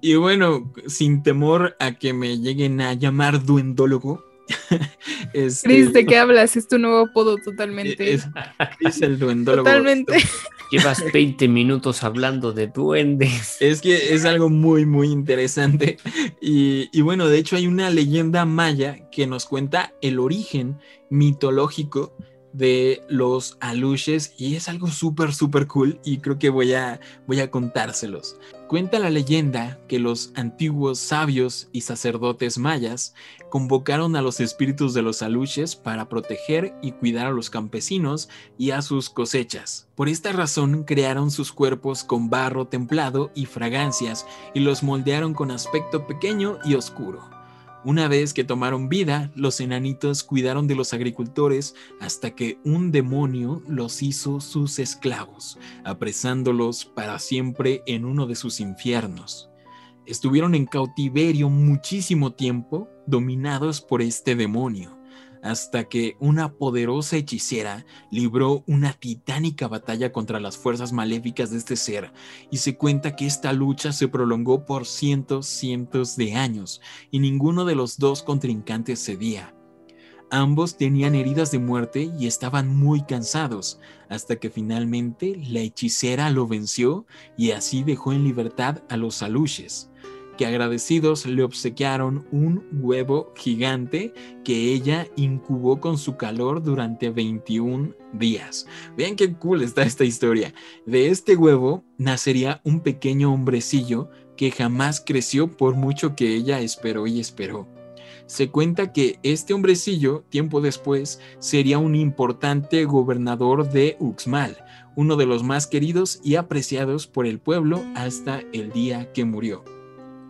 [0.00, 4.24] Y bueno, sin temor a que me lleguen a llamar duendólogo.
[5.32, 6.56] este, Chris, ¿de qué hablas?
[6.56, 8.14] Es tu nuevo apodo totalmente.
[8.14, 8.26] Es,
[8.80, 9.64] es el duendólogo.
[9.64, 10.16] Totalmente.
[10.70, 13.58] Llevas 20 minutos hablando de duendes.
[13.60, 15.98] Es que es algo muy, muy interesante.
[16.40, 20.78] Y, y, bueno, de hecho hay una leyenda maya que nos cuenta el origen
[21.10, 22.16] mitológico
[22.52, 27.40] de los aluches y es algo súper, súper cool y creo que voy a, voy
[27.40, 28.36] a contárselos.
[28.68, 33.14] Cuenta la leyenda que los antiguos sabios y sacerdotes mayas
[33.50, 38.70] convocaron a los espíritus de los aluches para proteger y cuidar a los campesinos y
[38.70, 39.88] a sus cosechas.
[39.94, 45.50] Por esta razón crearon sus cuerpos con barro templado y fragancias y los moldearon con
[45.50, 47.31] aspecto pequeño y oscuro.
[47.84, 53.62] Una vez que tomaron vida, los enanitos cuidaron de los agricultores hasta que un demonio
[53.66, 59.50] los hizo sus esclavos, apresándolos para siempre en uno de sus infiernos.
[60.06, 65.01] Estuvieron en cautiverio muchísimo tiempo, dominados por este demonio
[65.42, 71.76] hasta que una poderosa hechicera libró una titánica batalla contra las fuerzas maléficas de este
[71.76, 72.12] ser,
[72.50, 76.80] y se cuenta que esta lucha se prolongó por cientos, cientos de años,
[77.10, 79.54] y ninguno de los dos contrincantes cedía.
[80.30, 86.46] Ambos tenían heridas de muerte y estaban muy cansados, hasta que finalmente la hechicera lo
[86.46, 87.04] venció
[87.36, 89.91] y así dejó en libertad a los aluches
[90.36, 94.12] que agradecidos le obsequiaron un huevo gigante
[94.44, 98.66] que ella incubó con su calor durante 21 días.
[98.96, 100.54] Vean qué cool está esta historia.
[100.86, 107.06] De este huevo nacería un pequeño hombrecillo que jamás creció por mucho que ella esperó
[107.06, 107.68] y esperó.
[108.26, 114.56] Se cuenta que este hombrecillo, tiempo después, sería un importante gobernador de Uxmal,
[114.96, 119.64] uno de los más queridos y apreciados por el pueblo hasta el día que murió.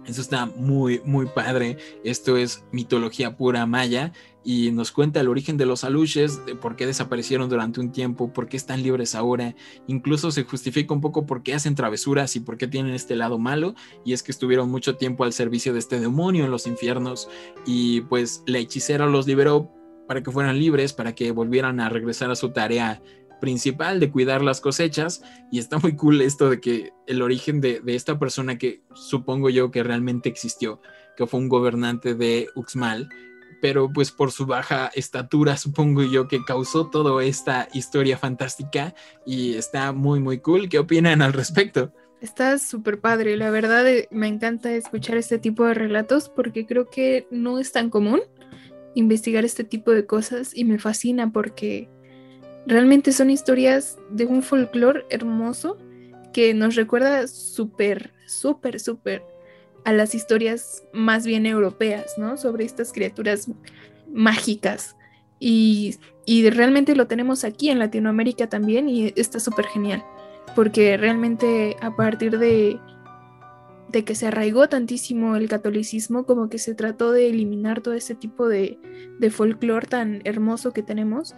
[0.06, 1.76] Eso está muy, muy padre.
[2.04, 4.12] Esto es mitología pura maya
[4.44, 8.32] y nos cuenta el origen de los aluches, de por qué desaparecieron durante un tiempo,
[8.32, 9.54] por qué están libres ahora.
[9.86, 13.38] Incluso se justifica un poco por qué hacen travesuras y por qué tienen este lado
[13.38, 13.74] malo.
[14.04, 17.28] Y es que estuvieron mucho tiempo al servicio de este demonio en los infiernos
[17.64, 19.70] y pues la hechicera los liberó
[20.08, 23.00] para que fueran libres, para que volvieran a regresar a su tarea
[23.42, 25.20] principal de cuidar las cosechas
[25.50, 29.72] y está muy cool esto de que el origen de, esta persona que supongo yo
[29.72, 30.80] que realmente existió,
[31.16, 33.08] que fue un gobernante de Uxmal,
[33.60, 38.94] pero pues por su baja estatura supongo yo que causó toda esta historia fantástica
[39.26, 40.68] y está muy muy cool.
[40.68, 41.92] ¿Qué opinan al respecto?
[42.20, 46.88] Está súper padre, la verdad eh, me encanta escuchar este tipo de relatos porque creo
[46.88, 48.20] que no es tan común
[48.94, 51.90] investigar este tipo de cosas y me fascina porque
[52.66, 55.78] Realmente son historias de un folclore hermoso
[56.32, 59.22] que nos recuerda súper, súper, súper
[59.84, 62.36] a las historias más bien europeas, ¿no?
[62.36, 63.48] Sobre estas criaturas
[64.12, 64.96] mágicas.
[65.38, 65.98] Y,
[66.50, 70.04] realmente lo tenemos aquí en Latinoamérica también y está súper genial.
[70.54, 72.78] Porque realmente a partir de,
[73.88, 78.14] de que se arraigó tantísimo el catolicismo, como que se trató de eliminar todo ese
[78.14, 78.78] tipo de,
[79.18, 81.34] de folclore tan hermoso que tenemos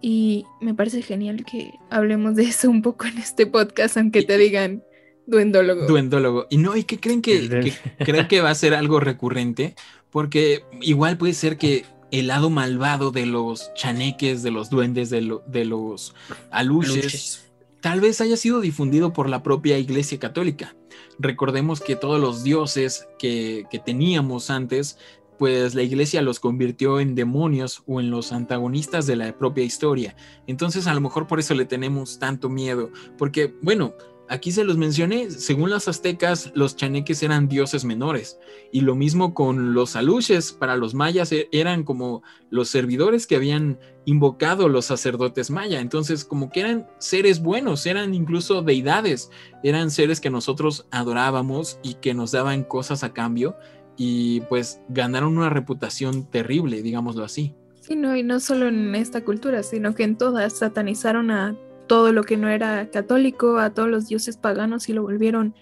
[0.00, 4.38] y me parece genial que hablemos de eso un poco en este podcast, aunque te
[4.38, 4.82] digan
[5.26, 5.86] duendólogo.
[5.86, 6.46] Duendólogo.
[6.50, 9.74] Y no, ¿y qué creen que, creen que va a ser algo recurrente?
[10.10, 15.38] Porque igual puede ser que el lado malvado de los chaneques, de los duendes, de,
[15.46, 16.14] de los
[16.50, 20.74] aluches, tal vez haya sido difundido por la propia Iglesia Católica.
[21.18, 24.98] Recordemos que todos los dioses que, que teníamos antes
[25.40, 30.14] pues la iglesia los convirtió en demonios o en los antagonistas de la propia historia.
[30.46, 33.94] Entonces a lo mejor por eso le tenemos tanto miedo, porque bueno,
[34.28, 38.38] aquí se los mencioné, según los aztecas los chaneques eran dioses menores
[38.70, 43.36] y lo mismo con los aluches, para los mayas e-, eran como los servidores que
[43.36, 49.30] habían invocado los sacerdotes maya, entonces como que eran seres buenos, eran incluso deidades,
[49.62, 53.56] eran seres que nosotros adorábamos y que nos daban cosas a cambio
[54.02, 57.54] y pues ganaron una reputación terrible, digámoslo así.
[57.82, 61.54] Sí, no, y no solo en esta cultura, sino que en todas satanizaron a
[61.86, 65.54] todo lo que no era católico, a todos los dioses paganos y lo volvieron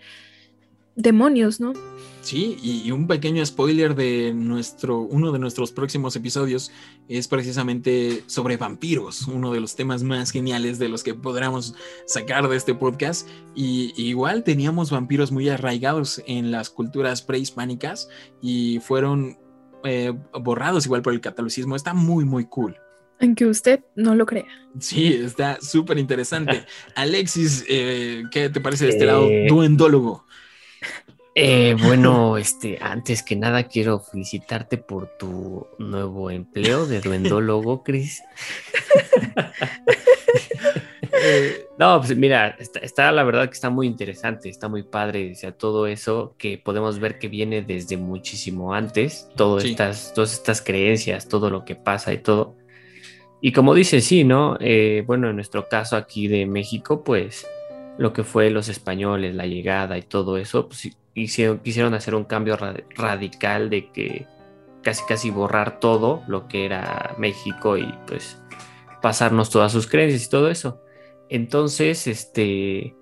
[0.99, 1.73] demonios, ¿no?
[2.21, 6.73] Sí, y, un pequeño spoiler de nuestro, uno de nuestros próximos episodios
[7.09, 11.75] es precisamente sobre vampiros, uno de los temas más geniales de los que podríamos
[12.07, 13.27] sacar de este podcast.
[13.55, 18.09] Y, igual teníamos vampiros muy arraigados en las culturas prehispánicas
[18.43, 19.39] y fueron
[19.85, 21.77] eh, borrados igual por el catolicismo.
[21.77, 22.77] Está muy, muy cool.
[23.21, 24.47] Aunque usted no lo crea.
[24.81, 26.65] Sí, está súper interesante.
[26.95, 29.29] Alexis, eh, ¿qué te parece de este Eh, lado?
[29.49, 30.25] Duendólogo.
[31.41, 38.23] Eh, bueno, este, antes que nada quiero felicitarte por tu nuevo empleo de duendólogo, Chris.
[41.23, 45.33] Eh, No, pues mira, está, está, la verdad que está muy interesante, está muy padre,
[45.33, 49.71] o sea, todo eso que podemos ver que viene desde muchísimo antes, todas Sí.
[49.71, 52.57] estas, todas estas creencias, todo lo que pasa y todo.
[53.41, 54.57] Y como dice, sí, ¿no?
[54.61, 57.47] Eh, bueno, en nuestro caso aquí de México, pues
[57.99, 62.25] lo que fue los españoles, la llegada y todo eso, pues hicieron, quisieron hacer un
[62.25, 64.27] cambio ra- radical de que
[64.83, 68.41] casi casi borrar todo lo que era México y pues
[69.03, 70.81] pasarnos todas sus creencias y todo eso.
[71.29, 72.95] Entonces, este,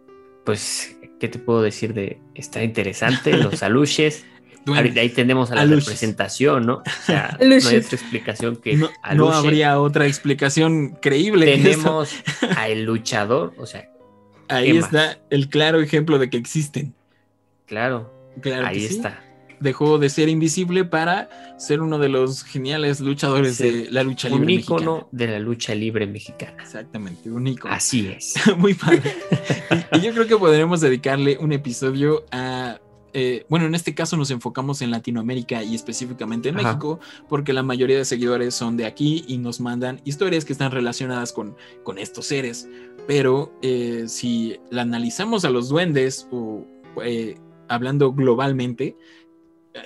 [0.45, 3.33] pues, ¿qué te puedo decir de está interesante?
[3.37, 4.25] Los aluches.
[4.67, 5.85] Ahorita ahí tenemos a la Aluches.
[5.85, 6.79] representación, ¿no?
[6.79, 11.47] O sea, no hay otra explicación que No, no habría otra explicación creíble.
[11.47, 12.13] Tenemos
[12.57, 13.89] a el luchador, o sea,
[14.49, 16.95] Ahí ¿qué está el claro ejemplo de que existen.
[17.67, 18.97] claro, Claro ahí sí.
[18.97, 19.23] está.
[19.61, 23.71] Dejó de ser invisible para ser uno de los geniales luchadores Sí.
[23.87, 25.09] de la lucha Un libre ícono mexicana.
[25.13, 26.63] de la lucha libre mexicana.
[26.63, 27.73] Exactamente, un ícono.
[27.73, 28.35] Así es.
[28.59, 29.01] Muy padre.
[29.93, 32.79] Y, y yo creo que podremos dedicarle un episodio a.
[33.19, 36.69] eh, bueno, en este caso nos enfocamos en Latinoamérica y específicamente en Ajá.
[36.69, 37.01] México,
[37.31, 41.33] porque la mayoría de seguidores son de aquí y nos mandan historias que están relacionadas
[41.33, 42.69] con, con estos seres.
[43.07, 46.67] Pero eh, si la analizamos a los duendes o
[47.03, 47.37] eh,
[47.69, 48.97] hablando globalmente,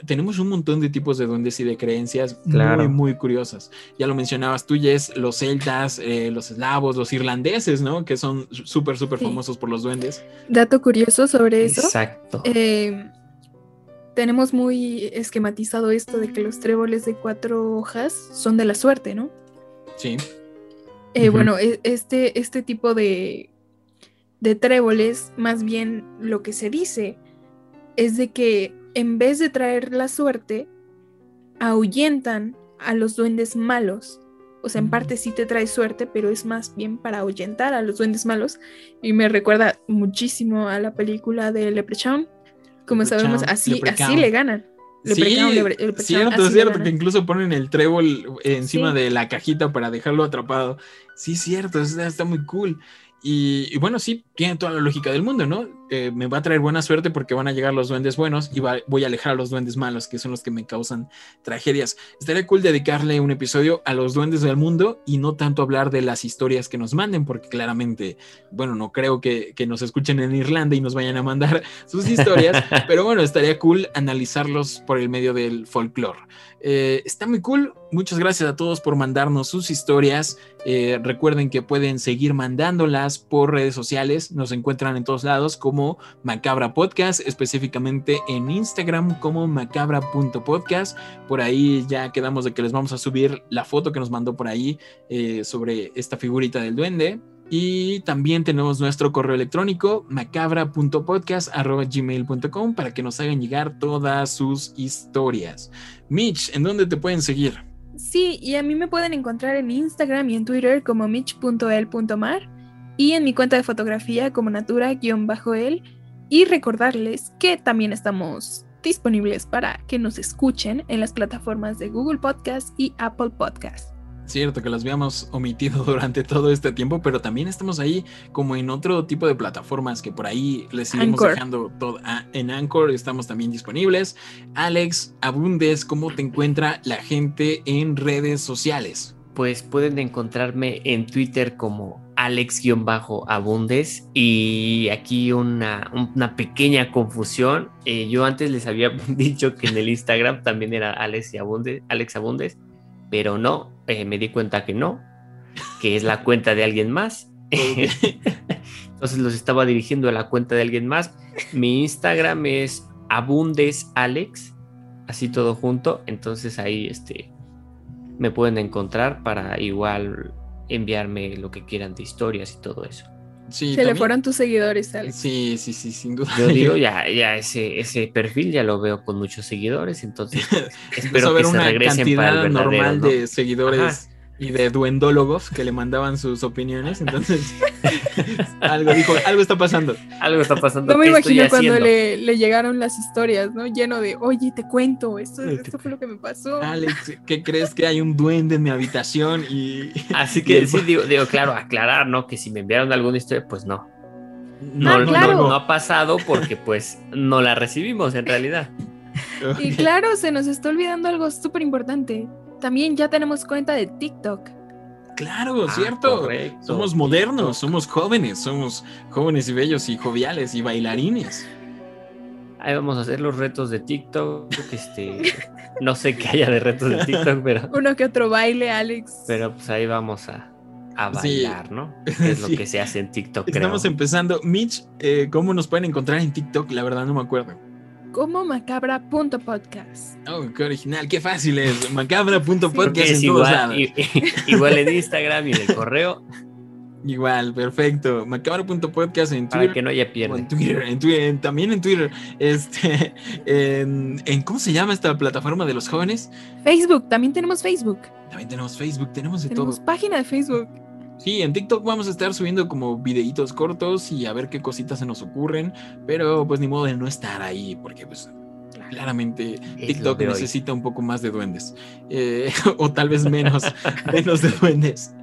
[0.06, 2.84] tenemos un montón de tipos de duendes y de creencias Claro.
[2.84, 3.70] muy, muy curiosas.
[3.98, 8.04] Ya lo mencionabas tú, Jess, los celtas, eh, los eslavos, los irlandeses, ¿no?
[8.04, 9.24] Que son súper, súper Sí.
[9.24, 10.24] famosos por los duendes.
[10.48, 11.80] Dato curioso sobre eso.
[11.82, 12.40] Exacto.
[12.44, 13.10] eh,
[14.14, 19.14] tenemos muy esquematizado esto de que los tréboles de cuatro hojas son de la suerte,
[19.14, 19.30] ¿no?
[19.96, 20.16] Sí,
[21.14, 21.28] Eh.
[21.28, 23.50] Bueno, e- este, este tipo de,
[24.40, 27.18] de tréboles, más bien lo que se dice
[27.96, 30.68] es de que en vez de traer la suerte,
[31.58, 34.20] ahuyentan a los duendes malos.
[34.62, 37.82] O sea, en parte sí te trae suerte, pero es más bien para ahuyentar a
[37.82, 38.60] los duendes malos.
[39.02, 42.28] Y me recuerda muchísimo a la película de Leprechaun.
[42.86, 44.66] Como sabemos, así, así le ganan.
[45.02, 48.98] Leprechaun, sí, Leprechaun, cierto, así cierto, que incluso ponen el trébol encima Sí.
[48.98, 50.76] de la cajita para dejarlo atrapado.
[51.16, 52.78] Sí, cierto, está, está muy cool.
[53.22, 55.79] Y, y bueno, sí, tiene toda la lógica del mundo, ¿no?
[55.90, 58.60] Eh, me va a traer buena suerte porque van a llegar los duendes buenos y
[58.60, 61.08] va- voy a alejar a los duendes malos, que son los que me causan
[61.42, 61.96] tragedias.
[62.20, 66.02] Estaría cool dedicarle un episodio a los duendes del mundo y no tanto hablar de
[66.02, 68.16] las historias que nos manden, porque claramente,
[68.52, 72.08] bueno, no creo que, que nos escuchen en Irlanda y nos vayan a mandar sus
[72.08, 76.20] historias, pero bueno, estaría cool analizarlos por el medio del folclore.
[76.62, 77.72] Eh, está muy cool.
[77.90, 80.36] Muchas gracias a todos por mandarnos sus historias.
[80.66, 84.30] Eh, recuerden que pueden seguir mandándolas por redes sociales.
[84.30, 85.79] Nos encuentran en todos lados como
[86.22, 90.98] Macabra Podcast, específicamente en Instagram como macabra.podcast.
[91.28, 94.36] Por ahí ya quedamos de que les vamos a subir la foto que nos mandó
[94.36, 94.78] por ahí
[95.08, 97.20] eh, sobre esta figurita del duende.
[97.52, 105.72] Y también tenemos nuestro correo electrónico macabra.podcast.gmail.com para que nos hagan llegar todas sus historias.
[106.08, 107.58] Mitch, ¿en dónde te pueden seguir?
[107.96, 112.59] Sí, y a mí me pueden encontrar en Instagram y en Twitter como mitch.el.mar
[113.00, 115.82] y en mi cuenta de fotografía como natura-el
[116.28, 122.18] y recordarles que también estamos disponibles para que nos escuchen en las plataformas de Google
[122.18, 123.94] Podcast y Apple Podcast.
[124.26, 128.68] Cierto que las habíamos omitido durante todo este tiempo, pero también estamos ahí como en
[128.68, 131.30] otro tipo de plataformas que por ahí les iremos Anchor.
[131.30, 132.00] dejando todo.
[132.04, 134.14] Ah, en Anchor estamos también disponibles.
[134.54, 139.16] Alex, Abundes, ¿cómo te encuentra la gente en redes sociales?
[139.32, 147.70] Pues pueden encontrarme en Twitter como Alex-Abundes y aquí una, una pequeña confusión.
[147.86, 151.82] Eh, yo antes les había dicho que en el Instagram también era Alex, y Abundes,
[151.88, 152.58] Alex Abundes,
[153.10, 155.00] pero no, eh, me di cuenta que no,
[155.80, 157.30] que es la cuenta de alguien más.
[157.50, 161.16] Entonces los estaba dirigiendo a la cuenta de alguien más.
[161.54, 164.54] Mi Instagram es abundesalex,
[165.08, 166.02] así todo junto.
[166.04, 167.32] Entonces ahí este,
[168.18, 170.34] me pueden encontrar para igual
[170.74, 173.04] enviarme lo que quieran de historias y todo eso.
[173.48, 175.16] Sí, Se le también- fueron tus seguidores, Alex.
[175.16, 176.30] Sí, sí, sí, sin duda.
[176.38, 180.46] Yo digo, ya, ya ese, ese perfil ya lo veo con muchos seguidores, entonces
[180.96, 182.70] espero que se una regresen para el verdadero.
[182.70, 183.08] normal ¿no?
[183.08, 184.09] de seguidores Ajá.
[184.40, 187.02] Y de duendólogos que le mandaban sus opiniones.
[187.02, 187.54] Entonces,
[188.62, 189.94] algo dijo, algo está pasando.
[190.18, 190.94] Algo está pasando.
[190.94, 193.66] No me ¿qué estoy imagino cuando le, le llegaron las historias, ¿no?
[193.66, 196.62] Lleno de, oye, te cuento, esto, esto fue lo que me pasó.
[196.62, 199.44] Alex, ¿qué crees que hay un duende en mi habitación?
[199.50, 202.26] Y Así que sí, digo, digo, claro, aclarar, ¿no?
[202.26, 203.86] Que si me enviaron alguna historia, pues no.
[204.74, 205.34] No, Ah, no, claro.
[205.34, 208.70] no, no ha pasado porque pues no la recibimos en realidad.
[209.58, 212.28] Y claro, se nos está olvidando algo súper importante.
[212.60, 214.48] También ya tenemos cuenta de TikTok.
[215.16, 216.20] Claro, Ah, cierto.
[216.20, 216.58] correcto.
[216.62, 221.46] Somos modernos, somos jóvenes, somos jóvenes y bellos y joviales y bailarines.
[222.58, 224.52] Ahí vamos a hacer los retos de TikTok.
[224.72, 225.22] Este,
[225.80, 229.24] no sé qué haya de retos de TikTok, pero, Uno que otro baile, Alex.
[229.26, 230.50] pero pues ahí vamos a,
[230.96, 231.42] a Sí.
[231.44, 231.94] bailar, ¿no?
[232.04, 233.90] Que es lo que se hace en TikTok, Estamos creo.
[233.92, 234.40] empezando.
[234.42, 236.70] Mitch, eh, ¿cómo nos pueden encontrar en TikTok?
[236.70, 237.58] La verdad no me acuerdo.
[238.12, 240.16] Como macabra.podcast.
[240.28, 241.90] Oh, qué original, qué fácil es.
[241.92, 243.92] Macabra.podcast que es en todos igual,
[244.48, 246.22] igual en Instagram y en el correo
[247.02, 248.26] Igual, perfecto.
[248.26, 249.74] Macabra.podcast en para Twitter.
[249.74, 250.42] que no haya en pierde.
[250.42, 253.14] Twitter, en Twitter, en- también en Twitter, este,
[253.46, 256.30] en, en- ¿cómo se llama esta plataforma de los jóvenes?
[256.62, 258.00] Facebook, también tenemos Facebook.
[258.28, 259.84] También tenemos Facebook, tenemos de Tenemos todo.
[259.86, 260.68] página de Facebook.
[261.20, 265.00] Sí, en TikTok vamos a estar subiendo como videitos cortos y a ver qué cositas
[265.00, 265.74] se nos ocurren,
[266.06, 268.30] pero pues ni modo de no estar ahí, porque pues
[268.88, 271.74] claramente Es TikTok necesita un poco más de duendes,
[272.08, 273.64] eh, o tal vez menos,
[274.12, 275.14] menos de duendes.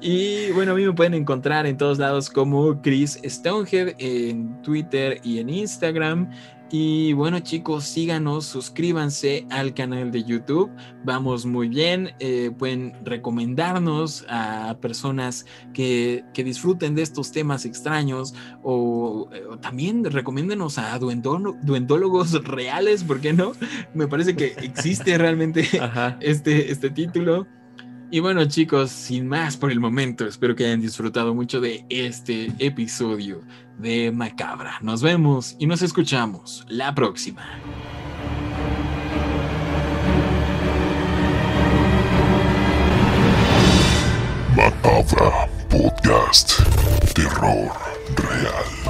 [0.00, 5.20] Y bueno, a mí me pueden encontrar en todos lados como Chris Stonehead en Twitter
[5.22, 6.30] y en Instagram.
[6.68, 10.68] Y bueno chicos, síganos, suscríbanse al canal de YouTube.
[11.04, 12.10] Vamos muy bien.
[12.18, 19.58] eh, pueden recomendarnos a personas que, que disfruten de estos temas extraños o, eh, o
[19.58, 23.52] también recomiéndenos a duendolo- duendólogos reales, ¿por qué no?
[23.94, 25.68] Me parece que existe realmente
[26.20, 27.46] este, este título.
[28.08, 32.52] Y bueno chicos, sin más por el momento, espero que hayan disfrutado mucho de este
[32.58, 33.42] episodio
[33.78, 34.78] de Macabra.
[34.80, 37.44] Nos vemos y nos escuchamos la próxima.
[44.54, 46.60] Macabra Podcast.
[47.12, 47.72] Terror
[48.14, 48.85] real.